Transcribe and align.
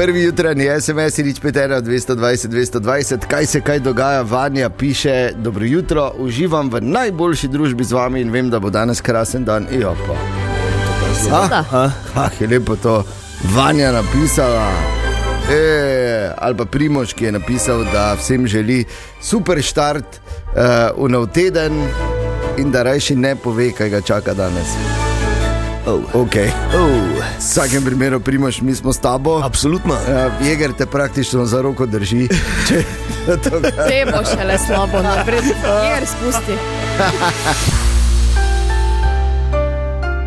Prvi 0.00 0.22
jutranji 0.22 0.64
SMS, 0.80 1.18
nič 1.18 1.40
petera, 1.40 1.82
220, 1.82 2.48
220, 2.48 3.26
kaj 3.28 3.46
se 3.46 3.60
kaj 3.60 3.78
dogaja, 3.78 4.22
Vanja 4.22 4.70
piše, 4.70 5.32
dobro 5.36 5.64
jutro, 5.64 6.12
uživam 6.18 6.70
v 6.70 6.80
najboljši 6.80 7.48
družbi 7.48 7.84
z 7.84 7.92
vami 7.92 8.20
in 8.20 8.30
vem, 8.32 8.48
da 8.50 8.58
bo 8.58 8.70
danes 8.70 9.00
krasen 9.00 9.44
dan. 9.44 9.66
Jo, 9.68 9.92
pa. 10.06 10.16
Seveda. 11.20 11.64
Ah, 11.72 11.92
ah, 12.16 12.30
je 12.40 12.48
lepo 12.48 12.76
to 12.76 13.04
Vanja 13.52 13.92
napisala. 13.92 14.72
E, 15.52 16.32
ali 16.38 16.56
pa 16.56 16.64
Primož, 16.64 17.12
ki 17.12 17.24
je 17.24 17.32
napisal, 17.32 17.84
da 17.92 18.14
vsem 18.16 18.46
želi 18.46 18.84
super 19.20 19.60
štart 19.62 20.16
uh, 20.16 20.96
v 20.96 21.12
nov 21.12 21.28
teden 21.28 21.76
in 22.56 22.72
da 22.72 22.88
rajši 22.88 23.16
ne 23.16 23.36
pove, 23.36 23.68
kaj 23.76 23.90
ga 23.90 24.00
čaka 24.00 24.34
danes. 24.34 25.09
Oh. 25.90 26.22
Okay. 26.22 26.46
Oh. 26.70 26.94
V 27.18 27.38
vsakem 27.38 27.84
primeru, 27.84 28.20
Primož, 28.20 28.60
mi 28.62 28.74
smo 28.74 28.92
s 28.92 28.98
tabo. 28.98 29.40
Absolutno. 29.44 29.94
Uh, 29.94 30.46
Jeger 30.46 30.72
te 30.72 30.86
praktično 30.86 31.44
za 31.44 31.62
roko 31.62 31.86
drži. 31.86 32.28
Če, 32.68 32.84
Te 33.88 34.06
bo 34.06 34.22
šele 34.24 34.58
slabo, 34.58 35.02
naprej, 35.02 35.40
jer 35.84 36.06
spusti. 36.06 36.54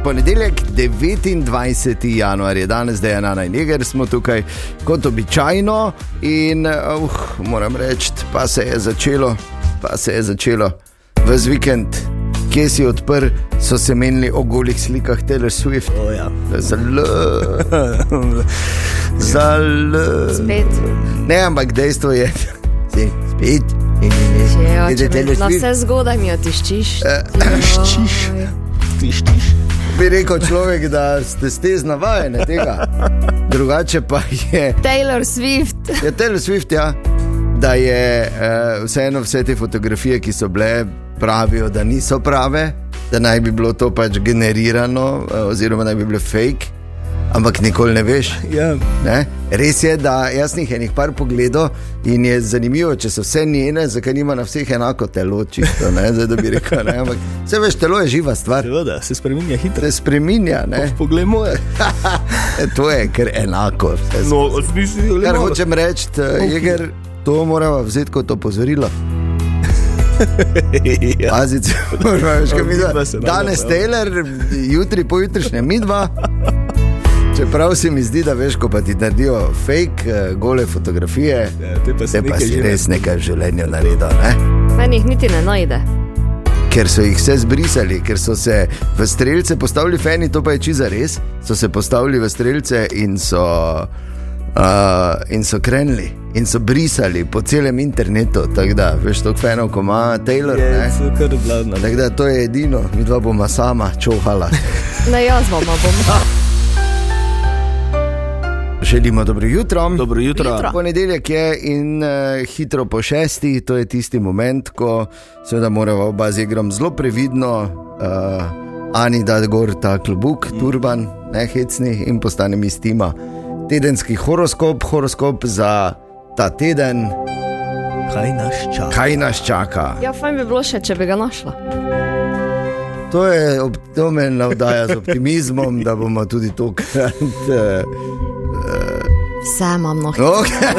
Ponedeljek, 0.03 0.53
29. 0.75 2.15
januar 2.15 2.57
je 2.57 2.67
danes, 2.67 2.99
da 3.01 3.07
je 3.07 3.21
Nana 3.21 3.45
in 3.45 3.55
Jeger, 3.55 3.85
smo 3.85 4.05
tukaj 4.05 4.43
kot 4.83 5.05
običajno 5.05 5.91
in 6.21 6.67
uh, 6.67 7.11
moram 7.39 7.75
reči, 7.75 8.11
pa 8.33 8.47
se 8.47 8.61
je 8.63 8.79
začelo, 8.79 9.35
pa 9.81 9.97
se 9.97 10.13
je 10.13 10.23
začelo 10.23 10.71
v 11.25 11.37
vikend, 11.47 11.87
kje 12.53 12.69
si 12.69 12.85
odprl, 12.85 13.27
so 13.61 13.77
se 13.77 13.95
menili 13.95 14.31
o 14.33 14.43
golih 14.43 14.81
slikah 14.81 15.17
Taylor 15.27 15.51
Swift. 15.51 15.91
Oh, 15.97 16.13
ja. 16.15 16.29
Zelo, 16.59 17.05
zelo. 19.33 20.33
Spet. 20.33 20.65
Ne, 21.27 21.41
ampak 21.41 21.73
dejstvo 21.73 22.11
je, 22.11 22.31
da 22.93 22.99
je 23.01 23.09
spet. 23.31 23.63
Taylor 24.01 25.13
me 25.13 25.35
na 25.39 25.47
Swift. 25.47 25.57
vse 25.57 25.73
zgodaj 25.73 26.17
mi 26.17 26.27
jo 26.27 26.37
tiščiš. 26.43 26.99
Tiščiš. 27.33 28.17
Joj. 28.29 28.47
Tištiš. 28.99 29.43
Bi 29.99 30.09
rekel 30.09 30.39
človek, 30.47 30.87
da 30.89 31.23
ste 31.23 31.49
stez 31.49 31.83
navajeni 31.83 32.45
tega. 32.45 32.85
Drugače 33.49 34.01
pa 34.01 34.21
je. 34.51 34.73
Taylor 34.83 35.25
Swift. 35.25 35.89
Je 36.03 36.11
Taylor 36.11 36.39
Swift, 36.39 36.73
ja, 36.73 36.93
da 37.61 37.73
je 37.73 38.29
uh, 38.29 38.85
vseeno 38.85 39.21
vse 39.21 39.43
te 39.43 39.55
fotografije, 39.55 40.19
ki 40.19 40.33
so 40.33 40.47
bile, 40.47 40.85
pravijo, 41.13 41.69
da 41.69 41.83
niso 41.83 42.19
prave, 42.19 42.71
da 43.11 43.19
naj 43.19 43.39
bi 43.39 43.51
bilo 43.51 43.73
to 43.73 43.91
pač 43.91 44.19
generirano, 44.19 45.05
uh, 45.23 45.47
oziroma 45.47 45.83
naj 45.83 45.95
bi 45.95 46.05
bile 46.05 46.19
fake, 46.19 46.65
ampak 47.33 47.61
nikoli 47.61 47.93
ne 47.93 48.03
veš. 48.03 48.33
Ja. 48.51 48.75
Ne? 49.05 49.25
Res 49.51 49.83
je, 49.83 49.97
da 49.97 50.29
jaz 50.29 50.57
jih 50.57 50.71
enih 50.71 50.91
par 50.91 51.11
pogledov 51.11 51.69
in 52.05 52.25
je 52.25 52.41
zanimivo, 52.41 52.95
če 52.95 53.09
so 53.09 53.21
vse 53.21 53.45
njene, 53.45 53.87
zakaj 53.87 54.13
nima 54.13 54.35
na 54.35 54.43
vseh 54.43 54.71
enako 54.71 55.07
telo, 55.07 55.45
čisto, 55.45 55.91
ne? 55.91 56.13
Zdaj, 56.13 56.27
da 56.27 56.35
bi 56.35 56.49
rekel. 56.49 56.83
Ne? 56.85 56.97
Ampak 56.97 57.17
vse 57.45 57.59
veš, 57.59 57.75
telo 57.75 57.99
je 57.99 58.07
živa 58.09 58.35
stvar, 58.35 58.63
Seveda, 58.63 59.01
se 59.01 59.15
spremenja 59.15 59.57
hitro. 59.57 59.81
se 59.81 59.91
spremenja. 59.93 60.63
ne. 60.67 60.89
Poglej 60.97 61.25
moje. 61.25 61.57
E, 62.55 62.67
To 62.75 62.91
je 62.91 63.07
kar 63.07 63.29
enako. 63.35 63.93
vse 63.93 64.29
No, 64.29 64.37
odmisli 64.37 65.09
le 65.09 65.23
Kar 65.23 65.33
malo. 65.33 65.47
hočem 65.47 65.73
reči, 65.73 66.07
je, 66.63 66.77
to 67.25 67.45
moramo 67.45 67.81
vzeti 67.81 68.11
kot 68.11 68.31
opozorilo. 68.31 68.89
Ja. 71.19 71.29
Pazite, 71.29 71.69
moramo, 72.03 72.31
veš, 72.41 72.51
kaj 72.51 72.63
mi 72.63 72.73
ne 72.73 73.19
danes 73.21 73.63
bo, 73.63 73.69
Taylor, 73.69 74.25
jutri, 74.69 75.03
pojutrišnje 75.03 75.61
midva. 75.61 76.09
Čeprav 77.37 77.75
se 77.75 77.91
mi 77.91 78.03
zdi, 78.03 78.23
da 78.23 78.33
veš, 78.33 78.55
ko 78.55 78.69
pa 78.69 78.81
ti 78.81 78.95
naredijo 78.95 79.53
fake, 79.65 80.05
eh, 80.05 80.33
gole 80.35 80.65
fotografije, 80.65 81.49
Ja, 81.61 81.83
te 81.85 81.93
pa 81.99 82.07
se 82.07 82.21
te 82.21 82.29
pa 82.29 82.35
nekaj 82.35 82.47
si 82.47 82.61
res 82.61 82.87
nekaj 82.87 83.15
v 83.15 83.19
življenju 83.19 83.67
naredil. 83.67 84.07
Ne? 84.21 84.35
Meni 84.77 84.99
jih 85.01 85.05
niti 85.05 85.29
ne 85.29 85.41
najde. 85.41 85.79
Ker 86.73 86.89
so 86.89 87.01
jih 87.01 87.17
vse 87.17 87.37
zbrisali, 87.37 87.99
ker 88.05 88.19
so 88.19 88.35
se 88.35 88.67
v 88.97 89.07
streljce 89.07 89.57
postavili 89.59 89.97
fani, 89.97 90.29
to 90.31 90.43
pa 90.43 90.51
je 90.51 90.59
čiza 90.59 90.89
res, 90.89 91.19
so 91.45 91.55
se 91.55 91.69
postavili 91.69 92.19
v 92.19 92.29
streljce 92.29 92.87
in 92.91 93.17
so, 93.17 93.43
uh, 94.55 95.33
in 95.35 95.43
so 95.43 95.59
krenili 95.59 96.11
in 96.33 96.45
so 96.45 96.59
brisali 96.59 97.25
po 97.25 97.41
celem 97.41 97.79
internetu. 97.79 98.47
Tako 98.55 98.73
da, 98.73 98.95
veš, 99.03 99.21
to 99.21 99.33
fenov, 99.33 99.69
ko 99.71 99.79
ima 99.79 100.17
Taylor. 100.25 100.59
Tako 101.81 101.95
da 101.95 102.09
to 102.09 102.27
je 102.27 102.43
edino, 102.43 102.81
mi 102.97 103.03
dva 103.03 103.19
bomo 103.19 103.47
sama 103.47 103.91
čohala. 103.99 104.49
Ne, 105.11 105.25
jaz 105.25 105.51
vam 105.51 105.61
bom. 105.65 105.75
Želimo 108.81 109.23
dobro 109.23 109.47
jutro. 109.47 109.89
Dobro 109.89 110.21
jutro. 110.21 110.49
Jutro. 110.49 110.69
Ponedeljek 110.71 111.29
je 111.29 111.59
in 111.61 112.03
uh, 112.03 112.09
hitro 112.47 112.85
po 112.85 113.01
šesti, 113.01 113.61
to 113.61 113.77
je 113.77 113.85
tisti 113.85 114.19
moment, 114.19 114.69
ko 114.69 115.05
seveda 115.49 115.69
moramo 115.69 116.03
oba 116.03 116.31
z 116.31 116.41
igrom 116.41 116.71
zelo 116.71 116.91
previdno, 116.91 117.61
uh, 117.61 118.63
Ani 118.93 119.23
da 119.23 119.45
gor 119.45 119.73
ta 119.81 119.97
klobuk, 119.97 120.47
turban, 120.59 121.07
ne 121.33 121.47
hecni 121.47 122.03
in 122.07 122.19
postanem 122.19 122.63
iz 122.63 122.79
tima. 122.79 123.13
Tedenski 123.69 124.15
horoskop, 124.15 124.83
horoskop 124.83 125.45
za 125.45 125.93
ta 126.37 126.49
teden, 126.49 127.07
Kaj 128.13 128.33
nas 128.33 128.55
čaka? 128.75 128.89
kaj 128.95 129.17
nas 129.17 129.45
čaka. 129.45 129.95
Ja, 130.01 130.13
fajn 130.13 130.37
bi 130.37 130.45
bilo 130.45 130.63
še, 130.63 130.81
če 130.81 130.95
bi 130.95 131.05
ga 131.05 131.15
našla. 131.15 131.53
To, 133.11 133.25
je, 133.27 133.61
me 134.11 134.29
navdaja 134.29 134.87
z 134.87 134.97
optimizmom, 134.97 135.83
da 135.83 135.95
bomo 135.95 136.25
tudi 136.25 136.51
tokrat. 136.51 137.13
Uh, 137.21 137.81
Vse 139.43 139.75
imam 139.75 139.99
no. 139.99 140.13
Okay. 140.17 140.73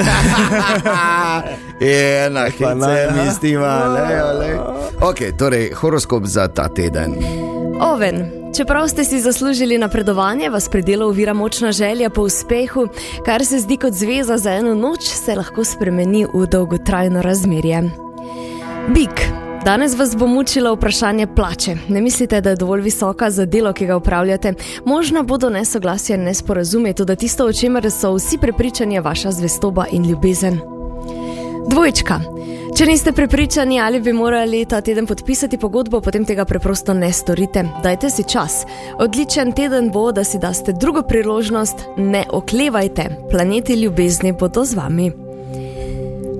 Ena, 2.27 2.45
Pa 2.45 2.51
ki 2.51 2.65
ne, 2.65 2.85
se 2.85 3.01
ja. 3.01 3.11
mi 3.13 3.31
stima, 3.31 3.75
le, 3.87 4.23
le. 4.39 4.59
Ok, 5.01 5.19
torej 5.39 5.73
horoskop 5.73 6.25
za 6.27 6.49
ta 6.49 6.69
teden. 6.69 7.15
Oven. 7.81 8.44
Čeprav 8.57 8.89
ste 8.89 9.05
si 9.05 9.21
zaslužili 9.21 9.79
napredovanje, 9.79 10.51
vas 10.51 10.69
pri 10.69 10.83
delu 10.83 11.07
ovira 11.07 11.35
močna 11.35 11.73
želja 11.73 12.11
po 12.11 12.23
uspehu, 12.23 12.87
kar 13.27 13.45
se 13.45 13.59
zdi 13.59 13.77
kot 13.77 13.93
zveza 13.93 14.39
za 14.39 14.53
eno 14.53 14.75
noč, 14.75 15.03
se 15.03 15.35
lahko 15.35 15.65
spremeni 15.65 16.27
v 16.35 16.47
dolgotrajno 16.47 17.23
razmerje. 17.23 17.83
Bik. 18.95 19.27
Danes 19.65 19.99
vas 19.99 20.17
bo 20.17 20.27
mučilo 20.27 20.75
vprašanje 20.75 21.27
plače. 21.27 21.77
Ne 21.89 22.01
mislite, 22.01 22.41
da 22.41 22.51
je 22.51 22.57
dovolj 22.57 22.81
visoka 22.81 23.31
za 23.31 23.47
delo, 23.47 23.73
ki 23.73 23.87
ga 23.87 23.97
upravljate? 23.97 24.55
Možna 24.85 25.23
bodo 25.23 25.51
nesoglasja 25.51 26.17
in 26.17 26.25
nesporazume, 26.25 26.93
tudi 26.93 27.17
tisto, 27.17 27.47
o 27.47 27.53
čemer 27.53 27.91
so 27.91 28.15
vsi 28.15 28.39
prepričani, 28.39 28.95
je 28.95 29.01
vaša 29.01 29.33
zvestoba 29.33 29.87
in 29.93 30.07
ljubezen. 30.11 30.74
Dvojčka. 31.69 32.21
Če 32.75 32.87
niste 32.87 33.13
prepričani, 33.13 33.79
ali 33.81 34.01
bi 34.01 34.13
morali 34.13 34.65
ta 34.67 34.81
teden 34.81 35.07
podpisati 35.07 35.59
pogodbo, 35.59 36.01
potem 36.01 36.25
tega 36.25 36.45
preprosto 36.45 36.95
ne 36.95 37.13
storite. 37.13 37.63
Dajte 37.83 38.11
si 38.11 38.25
čas. 38.29 38.65
Odličen 38.99 39.53
teden 39.53 39.91
bo, 39.95 40.09
da 40.13 40.25
si 40.25 40.39
daste 40.39 40.73
drugo 40.73 41.03
priložnost, 41.03 41.87
ne 41.97 42.25
oklevajte. 42.31 43.09
Planeti 43.31 43.79
ljubezni 43.81 44.33
bodo 44.33 44.65
z 44.65 44.75
vami. 44.75 45.13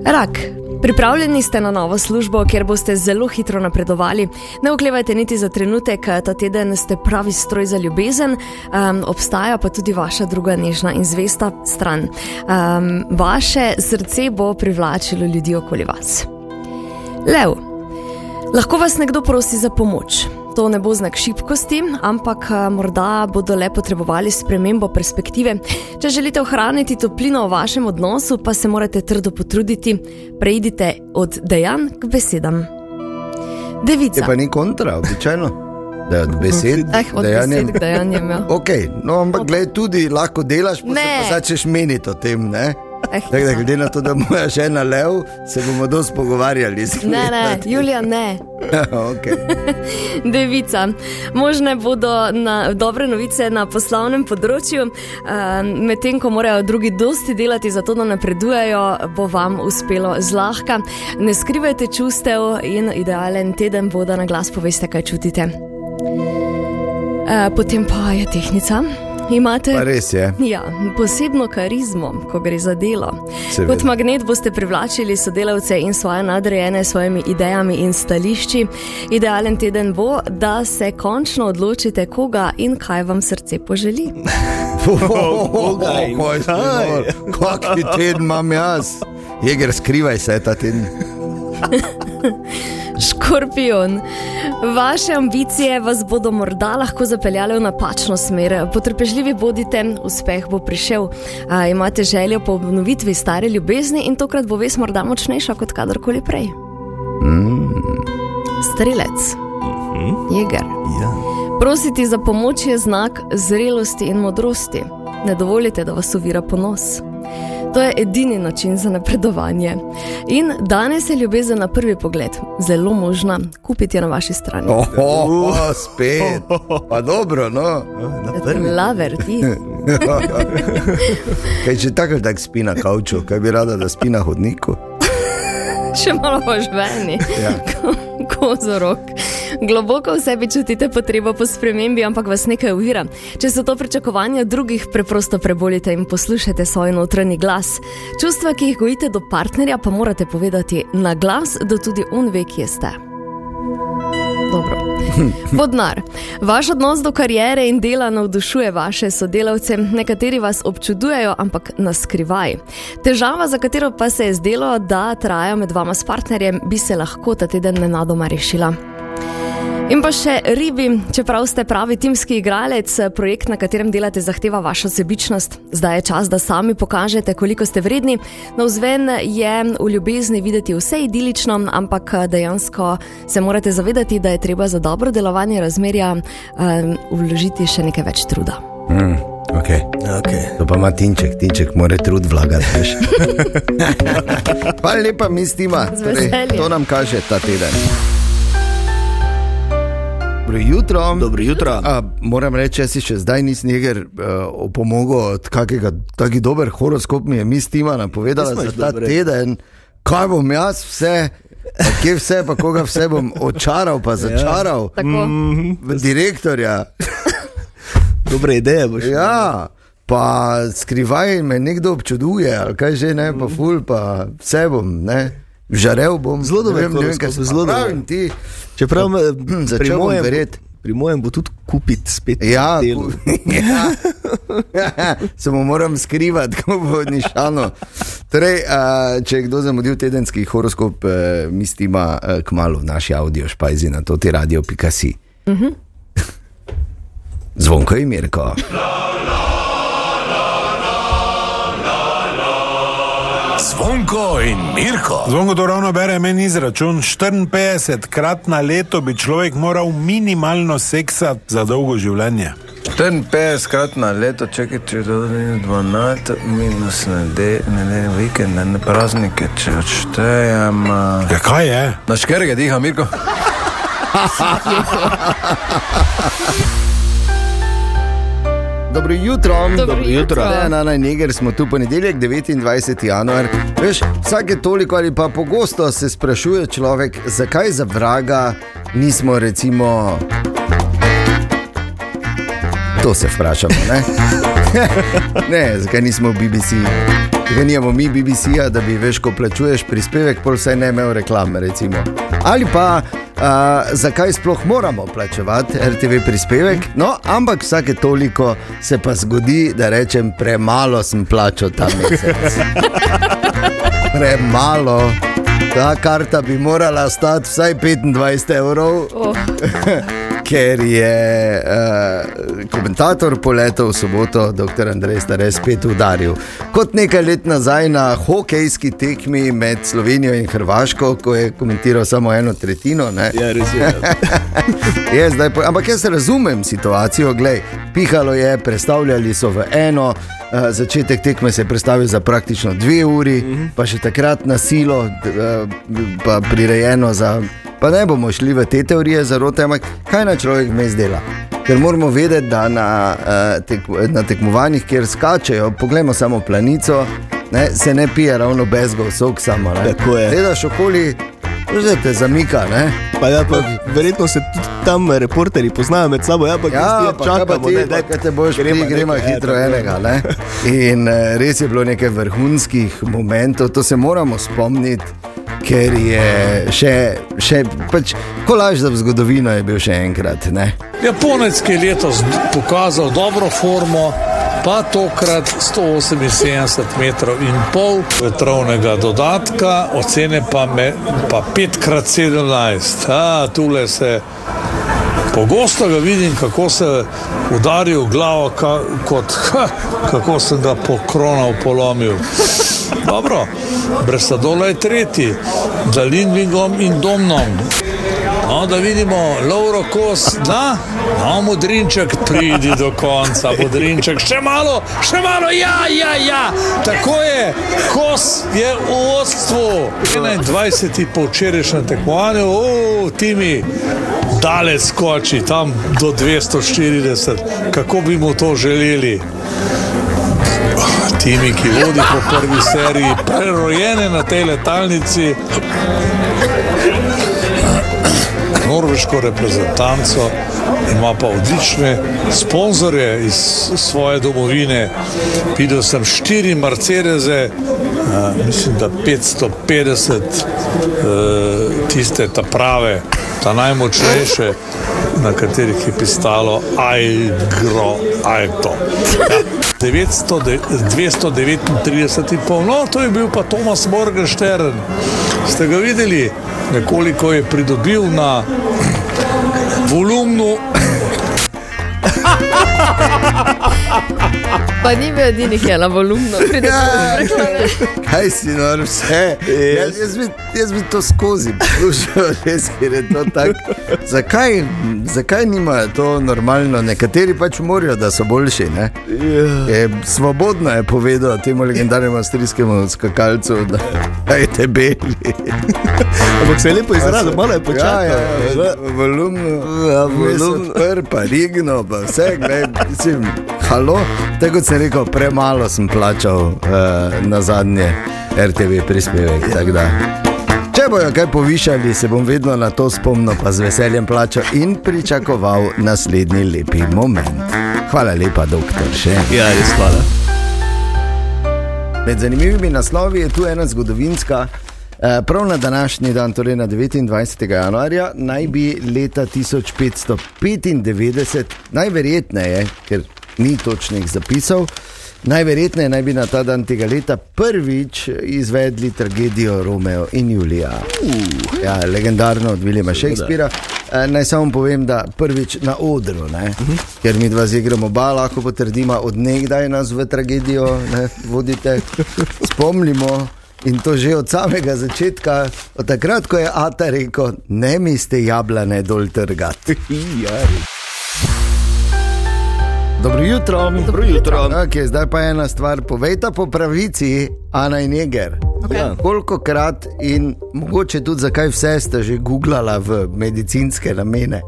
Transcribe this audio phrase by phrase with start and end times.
[0.05, 0.64] Rak.
[0.85, 4.27] Pripravljeni ste na novo službo, kjer boste zelo hitro napredovali.
[4.61, 9.69] Ne oklevajte niti za trenutek, ta teden ste pravi stroj za ljubezen, um, obstaja pa
[9.69, 12.01] tudi vaša druga nežna in zvesta stran.
[12.01, 16.27] Um, vaše srce bo privlačilo ljudi okoli vas.
[17.25, 17.57] Lev.
[18.53, 20.27] Lahko vas nekdo prosi za pomoč.
[20.55, 25.57] To ne bo znak šibkosti, ampak a, morda bodo le potrebovali spremembo perspektive.
[25.99, 29.97] Če želite ohraniti toplino v vašem odnosu, pa se morate trdo potruditi.
[30.39, 32.55] Preidite od dejanj k besedam.
[32.55, 32.67] Je
[33.87, 34.25] Devica.
[34.25, 35.49] pa ni kontra, običajno.
[36.09, 36.79] Da je od besed.
[36.93, 37.65] Eh, od dejanjem.
[37.65, 38.29] besed k dejanjem.
[38.29, 38.39] Ja.
[38.49, 38.69] Ok,
[39.03, 41.19] no, ampak gledaj, tudi lahko delaš, pa se Ne.
[41.21, 42.49] pa začneš meniti o tem.
[42.49, 42.73] Ne?
[43.11, 45.11] Tako da, glede na to, da je moja žena lev,
[45.47, 46.87] se bomo dosti pogovarjali.
[47.03, 48.37] Ne, ne, Julija, ne.
[49.11, 49.35] okay.
[50.33, 50.87] Devica.
[51.33, 57.71] Možne bodo na, dobre novice na poslovnem področju, um, medtem ko morajo drugi dosti delati
[57.71, 58.83] za to, da napredujejo,
[59.15, 60.79] bo vam uspelo zlahka.
[61.19, 65.49] Ne skrivajte čustev in idealen teden bo, da na glas poveste, kaj čutite.
[67.25, 69.04] Uh, potem pa je tehnica.
[69.29, 70.33] Imate Pa res je.
[70.39, 70.61] Ja,
[70.97, 73.11] posebno karizmo, ko gre za delo.
[73.51, 73.73] Seveda.
[73.73, 78.65] Kot magnet boste privlačili sodelavce in svoje nadrejene s svojimi idejami in stališči.
[79.11, 84.09] Idealen teden bo, da se končno odločite, koga in kaj vam srce poželi.
[84.85, 86.87] Koga in kaj?
[87.39, 88.87] Kakšen teden imam jaz?
[89.43, 91.14] Jeger, skrivaj se ta teden.
[93.05, 93.99] Škorpion.
[94.75, 98.55] Vaše ambicije vas bodo morda lahko zapeljale v napačno smer.
[98.73, 101.09] Potrpežljivi bodite, uspeh bo prišel.
[101.49, 106.21] A, imate željo po obnovitvi stare ljubezni in tokrat bo ves morda močnejša kot kadarkoli
[106.21, 106.47] prej.
[108.73, 109.35] Strelec.
[110.31, 110.65] Jeger.
[111.01, 111.09] Ja.
[111.59, 114.83] Prositi za pomoč je znak zrelosti in modrosti.
[115.25, 116.81] Ne dovolite, da vas uvira ponos.
[117.75, 119.75] To je edini način za napredovanje.
[120.27, 122.29] In danes je ljubezen na prvi pogled
[122.59, 124.67] zelo možna, kupiti je na vaši strani.
[124.69, 126.41] Oh, oh, oh, spet.
[126.89, 127.83] Pa dobro, no.
[128.25, 128.69] Na prvi.
[128.69, 129.43] Laver, ti.
[131.65, 134.75] Kaj če tako tak spi na kavču, kaj bi rada, da spi na hodniku?
[135.95, 137.51] Še malo požveni, Ja.
[138.29, 138.99] kozorok.
[139.61, 143.05] Globoko v sebi čutite potrebo po spremembi, ampak vas nekaj uvira.
[143.39, 147.79] Če so to pričakovanja drugih, preprosto prebolite in poslušajte svoj notranji glas.
[148.21, 152.43] Čustva, ki jih gojite do partnerja, pa morate povedati na glas, da tudi on ve,
[152.43, 152.91] kje ste.
[154.51, 154.77] Dobro.
[155.57, 156.01] Vodnar.
[156.41, 159.77] Vaš odnos do kariere in dela navdušuje vaše sodelavce.
[159.77, 162.55] Nekateri vas občudujejo, ampak na skrivaj.
[163.03, 166.95] Težava, za katero pa se je zdelo, da traja med vama s partnerjem, bi se
[166.95, 168.94] lahko ta teden nenadoma rešila.
[169.85, 174.89] In pa še ribi, čeprav ste pravi timski igralec, projekt, na katerem delate, zahteva vašo
[174.89, 175.59] sebičnost.
[175.77, 178.17] Zdaj je čas, da sami pokažete, koliko ste vredni.
[178.57, 182.97] Na vzven je v ljubezni videti vse idilično, ampak dejansko
[183.29, 188.25] se morate zavedati, da je treba za dobro delovanje razmerja um, vložiti še nekaj več
[188.25, 188.57] truda.
[188.89, 189.21] Mm,
[189.53, 189.85] okay.
[190.17, 190.49] Okay.
[190.57, 192.97] To pa ima tinček, tinček mora trud vlagati.
[194.81, 195.85] Hvala lepa, mistima.
[195.93, 196.57] Z veseljem.
[196.57, 198.24] to nam kaže ta teden.
[200.45, 201.15] Dobro jutro.
[201.19, 201.81] Dobro jutro.
[201.83, 204.05] A, moram reči, jaz si še zdaj nisem nekaj uh,
[204.67, 209.07] opomogel od kakega taki dober horoskop mi je mistima napovedala Nismo za jih ta dobre.
[209.07, 209.55] teden.
[210.05, 211.29] Kaj bom jaz vse,
[211.77, 214.89] pa kje vse, pa koga vse bom očaral, pa začaral.
[214.93, 215.97] Tako, mm.
[216.01, 216.83] Direktorja.
[218.31, 219.03] Dobre ideje boš.
[219.09, 219.67] Ja,
[220.05, 220.25] pa
[220.75, 225.44] skrivaj me nekdo občuduje, ali kaj že ne, pa ful, pa vse bom, ne.
[225.67, 227.75] Žarev bom, Zelo ne dober vem, ne vem, kaj se zelo dober.
[227.75, 228.29] pravim ti.
[228.75, 229.19] Čeprav me,
[229.63, 230.57] Začel pri bom mojem, verjeti.
[230.81, 233.01] pri mojem bo tudi kupiti spet Ja, delo.
[233.03, 233.13] ku-
[233.51, 233.89] ja.
[235.37, 237.71] Samo moram skrivati, ko bo nišano.
[238.27, 238.61] Torej,
[239.23, 241.09] če je kdo zamudil tedenski horoskop, eh,
[241.49, 245.13] misli ima k malu naši audio špajzi na toti radio.si.
[247.55, 248.53] Zvonko je Mirko.
[253.75, 255.25] Zvonko in Mirko.
[255.27, 257.01] Zvonko to ravno bere meni izračun.
[257.01, 262.53] 54 krat na leto bi človek moral minimalno seksati za dolgo življenje.
[262.97, 269.71] 54 krat na leto, čekaj, če dodam 12, minus nedelje, nedelje, vikende, ne praznike, če
[269.81, 270.85] odštejem.
[270.85, 271.31] Uh...
[271.31, 271.83] Ja, kaj je?
[272.07, 273.07] Na škerge diha, Mirko.
[278.95, 279.55] Dobro jutro.
[279.77, 280.45] Dobro jutro.
[280.45, 283.05] Ne, na najneger smo tu ponedeljek, 29.
[283.05, 283.47] januar.
[283.81, 288.53] Veš, vsake toliko ali pa pogosto se sprašuje človek, zakaj za vraga
[288.93, 290.19] nismo recimo.
[293.03, 294.03] To se vprašamo, ne?
[295.57, 296.73] ne, zakaj nismo v BBC?
[297.49, 301.59] Zakaj nimamo mi BBC-ja, da bi veš, ko plačuješ prispevek, pol vsaj ne imel reklame,
[301.59, 301.97] recimo.
[302.43, 303.01] Ali pa
[303.45, 306.79] uh, zakaj sploh moramo plačevati RTV prispevek?
[306.95, 312.59] No, ampak vsake toliko se pa zgodi, da rečem, premalo sem plačal ta mesec.
[314.15, 315.11] Premalo.
[315.73, 319.35] Ta karta bi morala stati vsaj 25 evrov Oh,
[320.45, 321.15] ker je
[321.57, 324.91] uh, komentator poletov v soboto, dr.
[324.93, 326.35] Andrej Stare, spet udaril.
[326.75, 332.33] Kot nekaj let nazaj na hokejski tekmi med Slovenijo in Hrvaško, ko je komentiral samo
[332.33, 333.09] eno tretjino.
[333.11, 333.31] Ne?
[333.33, 333.89] Ja, res je.
[335.17, 337.61] Je, zdaj, pa- ampak jaz razumem situacijo, glej,
[337.93, 340.09] pihalo je, predstavljali so v eno.
[340.09, 343.69] Uh, začetek tekme se je predstavil za praktično dve uri, uh -huh.
[343.75, 345.69] pa še takrat na silo, uh,
[346.25, 347.41] pa prirejeno za.
[347.79, 351.19] Pa ne bomo šli v te teorije zarote, ampak kaj naj človek vmes dela?
[351.65, 357.05] Ker moramo vedeti, da na, uh, tek, na tekmovanjih, kjer skačejo, poglejmo samo planico,
[357.51, 359.73] ne, se ne pije ravno bezgov sok samo.
[360.05, 361.15] Gledaš okoli,
[361.81, 362.65] že te zamika.
[362.71, 362.91] Ne?
[363.21, 363.63] Pa ja, pa
[363.95, 367.75] verjetno se tudi tam reporterji poznajo med sabo, ja, pa Ja, pa pa čakamo, ti,
[367.75, 369.65] ne, pa daj, kaj te boš, gremo gremo, nekaj, ja, hitro je.
[369.65, 369.99] enega.
[370.03, 370.21] Ne?
[370.65, 375.05] In eh, res je bilo nekaj vrhunskih momentov, to se moramo spomniti,
[375.65, 376.27] ker je
[376.73, 376.93] še,
[377.41, 378.13] še pač,
[378.47, 380.49] kolaž za zgodovino je bil še enkrat.
[380.53, 380.71] Ne?
[381.03, 382.21] Japonec, ki je letos
[382.53, 384.07] pokazal dobro formo,
[384.65, 390.91] pa tokrat 178 metrov in pol vetrovnega dodatka, ocene pa, me,
[391.29, 393.09] pa 5x17.
[393.13, 394.19] A, tule se
[395.35, 396.89] pogosto ga vidim, kako se
[397.55, 399.67] udari v glavo, ka, kot, ha,
[400.11, 402.17] kako sem ga po kronov polomil.
[403.05, 403.47] Dobro,
[404.05, 405.33] Bresadola je tretji,
[405.93, 407.59] za Lindvingom in Domnom.
[408.47, 409.15] No, da vidimo,
[409.49, 410.77] Lauro Kos, da,
[411.19, 416.43] no, modrinček, pridi do konca, modrinček, še malo, še malo, ja, ja, ja,
[416.85, 417.53] tako je,
[417.93, 419.67] Kos je v vodstvu,
[420.13, 421.05] 21.
[421.13, 423.63] po včerajšnjem tekmovanju, o, Timi,
[424.41, 429.21] daleč skoči, tam do 240, kako bi mu to želeli.
[431.23, 435.35] Timi, ki vodi po prvi seriji, prerojene na tej letalnici,
[438.67, 440.29] norveško reprezentanco,
[440.91, 441.97] ima pa odlične
[442.31, 443.35] sponzorje iz
[443.75, 444.89] svoje domovine.
[445.57, 447.49] Videl sem štiri Mercedese,
[448.45, 453.01] mislim, da 550, uh, tiste ta prave,
[453.43, 454.53] ta najmočnejše,
[455.15, 458.73] na katerih je pisalo Aigro Alto.
[459.19, 459.39] Ja.
[459.81, 460.59] 900, de-
[460.95, 464.73] 239,5, no to je bil pa Tomas Morgenstern.
[465.47, 466.31] Ste ga videli,
[466.73, 468.43] nekoliko je pridobil na
[469.87, 470.57] volumnu
[474.83, 476.37] Pa ni bil edini, ki je na volumnu.
[476.63, 477.17] Ja,
[478.05, 479.37] kaj si nor vse?
[479.77, 483.73] Jaz, jaz, bi, jaz bi to skozi poslušal, res je to tako.
[484.07, 484.63] Zakaj,
[485.05, 486.81] zakaj nimajo to normalno?
[486.81, 488.67] Nekateri pač morajo, da so boljši.
[488.69, 488.89] ne?
[489.69, 493.57] Je, svobodno je povedal temu legendarnemu avstrijskemu skakalcu,
[494.27, 495.15] da je debeli.
[496.41, 498.03] Ampak se je lepo izrazil, malo je počakal.
[498.03, 498.19] Ja, ja,
[498.57, 499.49] ja, volumno,
[499.91, 500.71] Ja, volumno.
[500.71, 503.25] odpr, pa rigno, pa vse, gled, mislim,
[503.61, 503.99] halo.
[504.39, 506.53] Tako kot sem rekel, premalo sem plačal uh,
[507.21, 507.94] na zadnje
[508.37, 509.53] RTV prispevek.
[509.53, 509.89] tako da.
[510.75, 514.75] Če bojo kaj povišali, se bom vedno na to spomnil, pa z veseljem plačal in
[514.75, 517.41] pričakoval naslednji lepi moment.
[517.91, 519.09] Hvala lepa, doktor, še.
[519.31, 520.01] Ja, res hvala.
[522.05, 524.47] Med zanimivimi naslovi je tu ena zgodovinska.
[524.99, 527.51] eh, Prav na današnji dan, torej na 29.
[527.51, 533.01] januarja, naj bi leta 1595, najverjetneje, ker
[533.37, 534.67] ni točnih zapisov,
[535.25, 540.71] najverjetneje naj bi na ta dan tega leta prvič izvedli tragedijo Romeo in Julija.
[541.01, 543.49] Uh, ja, legendarno od Williama Shakespeara.
[543.91, 546.53] Eh, Naj samo povem, da prvič na odru, ne?
[547.01, 551.79] ker mi dva z igrom oba lahko potrdimo, odnegdaj nas v tragedijo ne, vodite.
[552.53, 553.27] Spomnimo.
[553.65, 558.21] In to že od samega začetka, od takrat, ko je Ata rekel, ne mi ste
[558.25, 559.77] jablane dol trgati.
[563.05, 564.37] Dobro jutro, dobro jutro.
[564.37, 568.37] Okay, zdaj pa ena stvar, povejta po pravici, Ana in Jeger.
[568.71, 568.95] Ja.
[568.95, 574.41] Koliko krat in mogoče tudi zakaj vse ste že googlala v medicinske namene?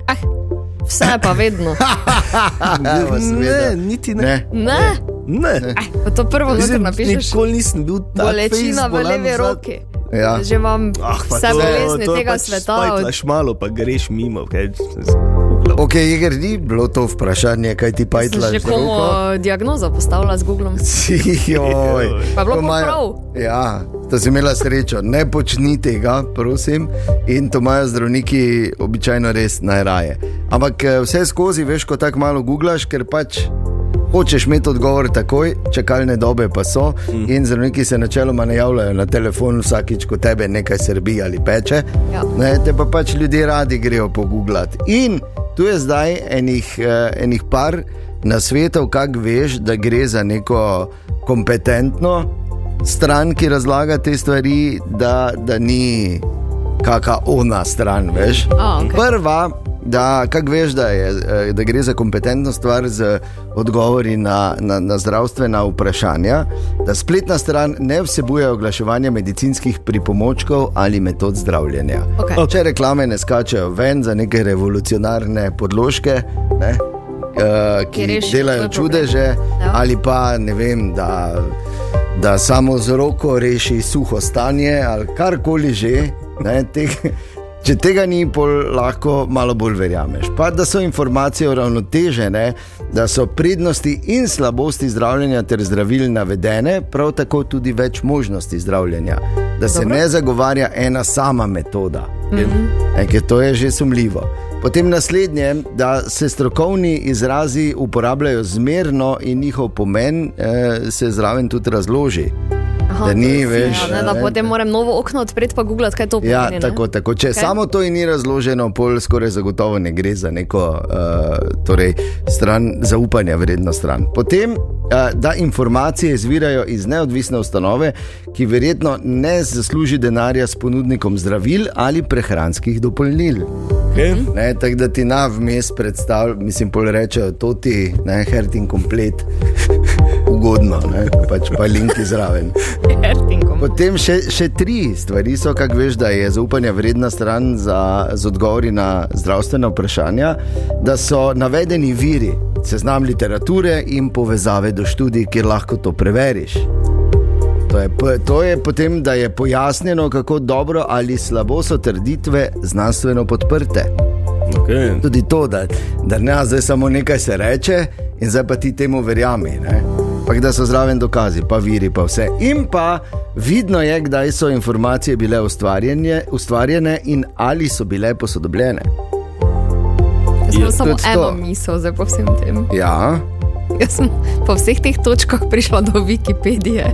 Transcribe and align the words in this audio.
Vse 0.87 1.05
pa 1.23 1.31
vedno. 1.31 1.75
Seveda. 3.19 3.69
Ne, 3.69 3.75
niti 3.77 4.15
ne. 4.15 4.47
Ne. 4.53 4.79
Ne, 5.27 5.59
ne. 5.59 5.75
pa 6.05 6.09
to 6.09 6.23
prvo, 6.25 6.49
kar 6.49 6.57
Mislim, 6.57 6.81
napišeš. 6.81 7.25
Nikoli 7.25 7.51
nisem 7.51 7.85
bil 7.85 7.99
tako 8.15 8.27
Bolečina 8.27 8.87
v 8.87 9.03
levi 9.03 9.37
roki. 9.37 9.77
Ja. 10.13 10.39
Že 10.43 10.55
imam 10.55 10.91
Ah, 11.03 11.19
vse 11.29 11.47
bolezni 11.53 12.03
je 12.03 12.15
tega 12.15 12.31
pač 12.31 12.41
sveta. 12.41 12.73
od- 12.73 12.87
Spajtlaš 12.87 13.23
malo, 13.23 13.53
pa 13.53 13.67
greš 13.67 14.09
mimo. 14.09 14.45
Kaj, 14.45 14.71
Ok, 15.77 15.95
Jeger, 15.95 16.33
ni 16.33 16.57
bilo 16.57 16.87
to 16.87 17.05
vprašanje, 17.05 17.75
kaj 17.75 17.91
ti 17.91 17.97
Sem 17.97 18.09
pajtlaš. 18.09 18.51
že 18.51 18.59
komu 18.59 18.91
diagnozo 19.39 19.89
postavila 19.89 20.37
z 20.37 20.43
Googlom. 20.43 20.73
Joj, 21.47 22.05
Pa 22.35 22.41
je 22.41 22.45
bilo 22.45 22.55
to 22.55 22.61
pa 22.61 22.61
imajo- 22.61 22.83
prav. 22.83 23.03
Ja, 23.35 23.81
to 24.09 24.19
si 24.19 24.29
imela 24.29 24.55
srečo. 24.55 25.01
Ne 25.01 25.31
počni 25.31 25.81
tega, 25.81 26.23
prosim. 26.35 26.87
In 27.27 27.49
to 27.49 27.57
imajo 27.57 27.87
zdravniki 27.87 28.41
običajno 28.79 29.31
res 29.31 29.61
najraje. 29.61 30.17
Ampak 30.49 30.83
eh, 30.83 30.99
vse 30.99 31.25
skozi 31.25 31.63
veš, 31.63 31.83
ko 31.83 31.97
tako 31.97 32.19
malo 32.19 32.41
googlaš, 32.41 32.85
ker 32.85 33.05
pač. 33.05 33.39
Hočeš 34.07 34.45
imeti 34.45 34.69
odgovor 34.69 35.09
takoj, 35.09 35.55
čakalne 35.71 36.15
dobe 36.17 36.49
pa 36.49 36.63
so, 36.63 36.93
mm. 37.11 37.25
in 37.27 37.45
zdravniki 37.45 37.85
se 37.85 37.97
načeloma 37.97 38.45
ne 38.45 38.55
javljajo 38.55 38.93
na 38.93 39.05
telefon 39.05 39.59
vsakič, 39.59 40.05
ko 40.05 40.17
tebe 40.17 40.47
nekaj 40.47 40.77
srbi 40.77 41.21
ali 41.21 41.39
peče. 41.45 41.83
Ja. 42.13 42.23
Ne, 42.37 42.57
te 42.65 42.73
pa 42.73 42.85
pač 42.85 43.13
ljudje 43.15 43.45
radi 43.45 43.77
grejo 43.77 44.09
pogooglati. 44.09 44.77
In 44.87 45.19
tu 45.57 45.65
je 45.65 45.79
zdaj 45.81 46.19
enih, 46.29 46.75
uh, 46.79 47.09
enih 47.17 47.43
par 47.49 47.81
na 48.23 48.39
svetu, 48.39 48.87
kako 48.87 49.19
veš, 49.19 49.57
da 49.59 49.75
gre 49.75 50.05
za 50.07 50.23
neko 50.23 50.91
kompetentno 51.25 52.23
stran, 52.85 53.33
ki 53.35 53.49
razlaga 53.49 53.97
te 53.97 54.17
stvari, 54.17 54.79
da, 54.89 55.31
da 55.37 55.59
ni 55.59 56.21
kakšna 56.85 57.17
ona 57.25 57.65
stran, 57.65 58.11
veš. 58.15 58.47
A, 58.59 58.77
okej. 58.85 58.95
Prva, 58.95 59.49
da, 59.87 60.27
kako 60.29 60.51
veš, 60.51 60.71
da, 60.71 60.87
je, 60.87 61.09
eh, 61.09 61.53
da 61.53 61.63
gre 61.63 61.81
za 61.83 61.93
kompetentno 61.93 62.51
stvar 62.51 62.87
z 62.87 63.19
odgovori 63.55 64.17
na, 64.17 64.55
na, 64.59 64.79
na 64.79 64.97
zdravstvena 64.97 65.63
vprašanja, 65.63 66.45
da 66.85 66.95
spletna 66.95 67.37
stran 67.37 67.75
ne 67.79 68.01
vsebuje 68.01 68.49
oglaševanja 68.49 69.11
medicinskih 69.11 69.79
pripomočkov 69.79 70.67
ali 70.73 70.99
metod 70.99 71.35
zdravljenja. 71.35 72.01
Okej. 72.19 72.47
Če 72.49 72.63
reklame 72.63 73.07
ne 73.07 73.17
skačejo 73.17 73.69
ven 73.69 74.03
za 74.03 74.13
neke 74.13 74.43
revolucionarne 74.43 75.51
podložke, 75.57 76.21
ne, 76.59 76.75
uh, 76.77 77.91
ki 77.91 78.07
delajo 78.31 78.67
problem. 78.67 78.71
čudeže, 78.71 79.25
Ja. 79.61 79.71
ali 79.73 79.97
pa 80.03 80.37
ne 80.37 80.53
vem, 80.53 80.93
da, 80.95 81.35
da 82.21 82.37
samo 82.37 82.77
z 82.77 82.89
roko 82.97 83.39
reši 83.39 83.81
suho 83.81 84.21
stanje 84.21 84.81
ali 84.87 85.07
karkoli 85.17 85.73
že. 85.73 86.09
Ne, 86.43 86.63
teh, 86.73 86.89
Če 87.65 87.75
tega 87.75 88.05
ni, 88.05 88.21
lahko 88.75 89.25
malo 89.29 89.53
bolj 89.53 89.75
verjameš. 89.79 90.29
Pa 90.37 90.49
da 90.51 90.65
so 90.65 90.79
informacije 90.79 91.49
uravnotežene, 91.49 92.53
da 92.93 93.07
so 93.07 93.25
prednosti 93.25 93.99
in 94.03 94.27
slabosti 94.27 94.89
zdravljenja 94.89 95.43
ter 95.43 95.63
zdravil 95.63 96.11
navedene, 96.13 96.81
prav 96.91 97.11
tako 97.11 97.43
tudi 97.43 97.73
več 97.73 98.03
možnosti 98.03 98.59
zdravljenja. 98.59 99.17
Da 99.59 99.67
se 99.67 99.83
Dobro. 99.83 99.95
ne 99.95 100.09
zagovarja 100.09 100.69
ena 100.75 101.03
sama 101.03 101.47
metoda, 101.47 102.05
mm 102.31 102.37
-hmm. 102.37 103.07
ker 103.11 103.21
to 103.21 103.41
je 103.41 103.53
že 103.53 103.71
sumljivo. 103.71 104.29
Potem 104.61 104.89
naslednje, 104.89 105.55
da 105.75 106.01
se 106.09 106.29
strokovni 106.29 106.97
izrazi 106.97 107.73
uporabljajo 107.77 108.43
zmerno 108.43 109.17
in 109.21 109.39
njihov 109.39 109.69
pomen 109.69 110.31
eh, 110.37 110.91
se 110.91 111.11
zraven 111.11 111.49
tudi 111.49 111.69
razloži. 111.69 112.31
Aha, 112.97 113.05
Da 113.05 113.13
ni, 113.13 113.45
veš, 113.45 113.77
Ja, 113.89 113.95
ne, 113.95 114.03
da 114.03 114.13
ne. 114.13 114.21
potem 114.21 114.45
moram 114.45 114.69
novo 114.69 114.99
okno 114.99 115.21
odpreti 115.21 115.55
pa 115.55 115.63
googlati, 115.63 115.95
kaj 115.95 116.07
to 116.07 116.19
pomeni. 116.19 116.33
Ja, 116.33 116.49
ne. 116.49 116.59
tako, 116.59 116.87
tako. 116.87 117.13
Če 117.13 117.29
okay. 117.29 117.39
samo 117.39 117.65
to 117.65 117.81
ni 117.81 118.05
razloženo, 118.05 118.73
pol 118.73 118.99
skoraj 118.99 119.29
zagotovo 119.29 119.79
ne 119.79 119.91
gre 119.91 120.15
za 120.15 120.31
neko 120.31 120.63
uh, 120.67 121.63
torej, 121.65 121.93
stran 122.29 122.73
zaupanja 122.81 123.35
vredno 123.35 123.73
stran. 123.73 124.07
Potem, 124.15 124.55
da 125.13 125.33
informacije 125.33 126.13
izvirajo 126.13 126.63
iz 126.63 126.87
neodvisne 126.87 127.37
ustanove, 127.37 127.91
ki 128.35 128.45
verjetno 128.45 128.97
ne 129.03 129.43
zasluži 129.43 129.97
denarja 129.97 130.47
s 130.47 130.55
ponudnikom 130.55 131.17
zdravil 131.17 131.65
ali 131.75 132.03
prehranskih 132.03 132.81
dopolnil. 132.81 133.35
Okay. 133.97 134.15
Ne, 134.35 134.53
tako 134.53 134.75
da 134.75 134.87
ti 134.87 135.05
na 135.05 135.25
vmes 135.27 135.71
predstavljajo, 135.71 136.39
mislim, 136.39 136.69
pol 136.69 136.91
rečejo, 136.91 137.31
to 137.31 137.53
ti, 137.53 137.93
ne, 138.05 138.25
hertin 138.29 138.67
komplet, 138.67 139.13
ugodno, 140.33 140.79
ne, 140.91 141.07
pač 141.29 141.49
pa 141.57 141.65
linki 141.65 142.05
zraven. 142.05 142.51
Potem 143.61 143.97
še, 143.97 144.19
še 144.29 144.51
tri 144.53 144.91
stvari 144.93 145.33
so, 145.37 145.55
kako 145.57 145.79
veš, 145.79 145.95
da 145.97 146.11
je 146.13 146.29
zaupanja 146.35 146.75
vredna 146.77 147.09
stran 147.09 147.55
za, 147.57 147.79
z 148.13 148.29
odgovori 148.29 148.69
na 148.71 149.07
zdravstvena 149.09 149.71
vprašanja, 149.71 150.35
da 150.85 150.93
so 150.97 151.31
navedeni 151.33 151.89
viri, 151.97 152.29
seznam 152.61 153.07
literature 153.07 153.79
in 153.87 154.11
povezave 154.13 154.71
do 154.77 154.85
študij, 154.85 155.25
kjer 155.31 155.45
lahko 155.45 155.77
to 155.77 155.91
preveriš. 155.91 156.57
To 157.71 157.79
je, 157.79 157.89
to 158.25 158.43
je 158.43 158.57
potem, 158.63 159.03
da 159.03 159.13
je 159.13 159.29
pojasnjeno, 159.29 160.09
kako 160.09 160.39
dobro 160.39 160.85
ali 160.89 161.17
slabo 161.17 161.63
so 161.63 161.77
trditve 161.77 162.49
znanstveno 162.63 163.25
podprte. 163.25 163.85
Okay. 164.55 165.01
Tudi 165.01 165.23
to, 165.29 165.47
da, 165.47 165.65
da 166.03 166.17
ne 166.17 166.45
zdaj 166.45 166.61
samo 166.61 166.89
nekaj 166.89 167.19
se 167.19 167.37
reče 167.37 167.85
in 168.19 168.29
zdaj 168.29 168.47
pa 168.47 168.55
ti 168.55 168.75
temu 168.75 169.01
verjami. 169.01 169.49
ne. 169.49 169.81
Ampak 170.27 170.39
da 170.39 170.53
so 170.53 170.65
zraven 170.65 170.99
dokazi, 170.99 171.41
pa 171.49 171.57
viri, 171.57 171.89
pa 171.89 172.03
vse. 172.03 172.27
In 172.39 172.65
pa 172.71 172.99
vidno 173.35 173.81
je, 173.81 174.01
kdaj 174.01 174.31
so 174.31 174.49
informacije 174.49 175.17
bile 175.17 175.41
ustvarjene, 175.41 176.21
ustvarjene 176.31 176.99
in 177.03 177.23
ali 177.35 177.69
so 177.69 177.85
bile 177.85 178.15
posodobljene. 178.15 178.81
Jaz 180.51 180.75
sem 180.75 180.97
samo 180.97 180.97
eno 181.13 181.31
misel 181.31 181.79
zdaj 181.79 181.91
po 181.91 182.03
vsem 182.03 182.25
tem. 182.43 182.65
Ja, 182.73 183.19
Jaz 183.79 183.91
sem 183.91 184.09
po 184.45 184.55
vseh 184.57 184.79
teh 184.81 184.97
točkah 185.03 185.41
prišla 185.49 185.81
do 185.81 186.01
Wikipedije. 186.01 186.89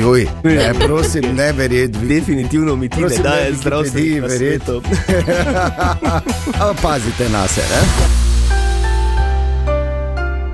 Juj, 0.00 0.26
ne, 0.44 0.72
prosim, 0.86 1.24
ne 1.36 1.52
verjeti. 1.52 1.98
Definitivno 2.08 2.76
mi 2.76 2.88
ti 2.88 3.00
ne 3.00 3.06
Prosim, 3.06 3.22
daje 3.22 3.50
ne 3.50 3.56
zdravstvenih 3.56 4.22
Wikipediji 4.22 4.28
verjeti. 4.28 4.72
pazite 6.82 7.28
na 7.28 7.48
sebe. 7.48 7.78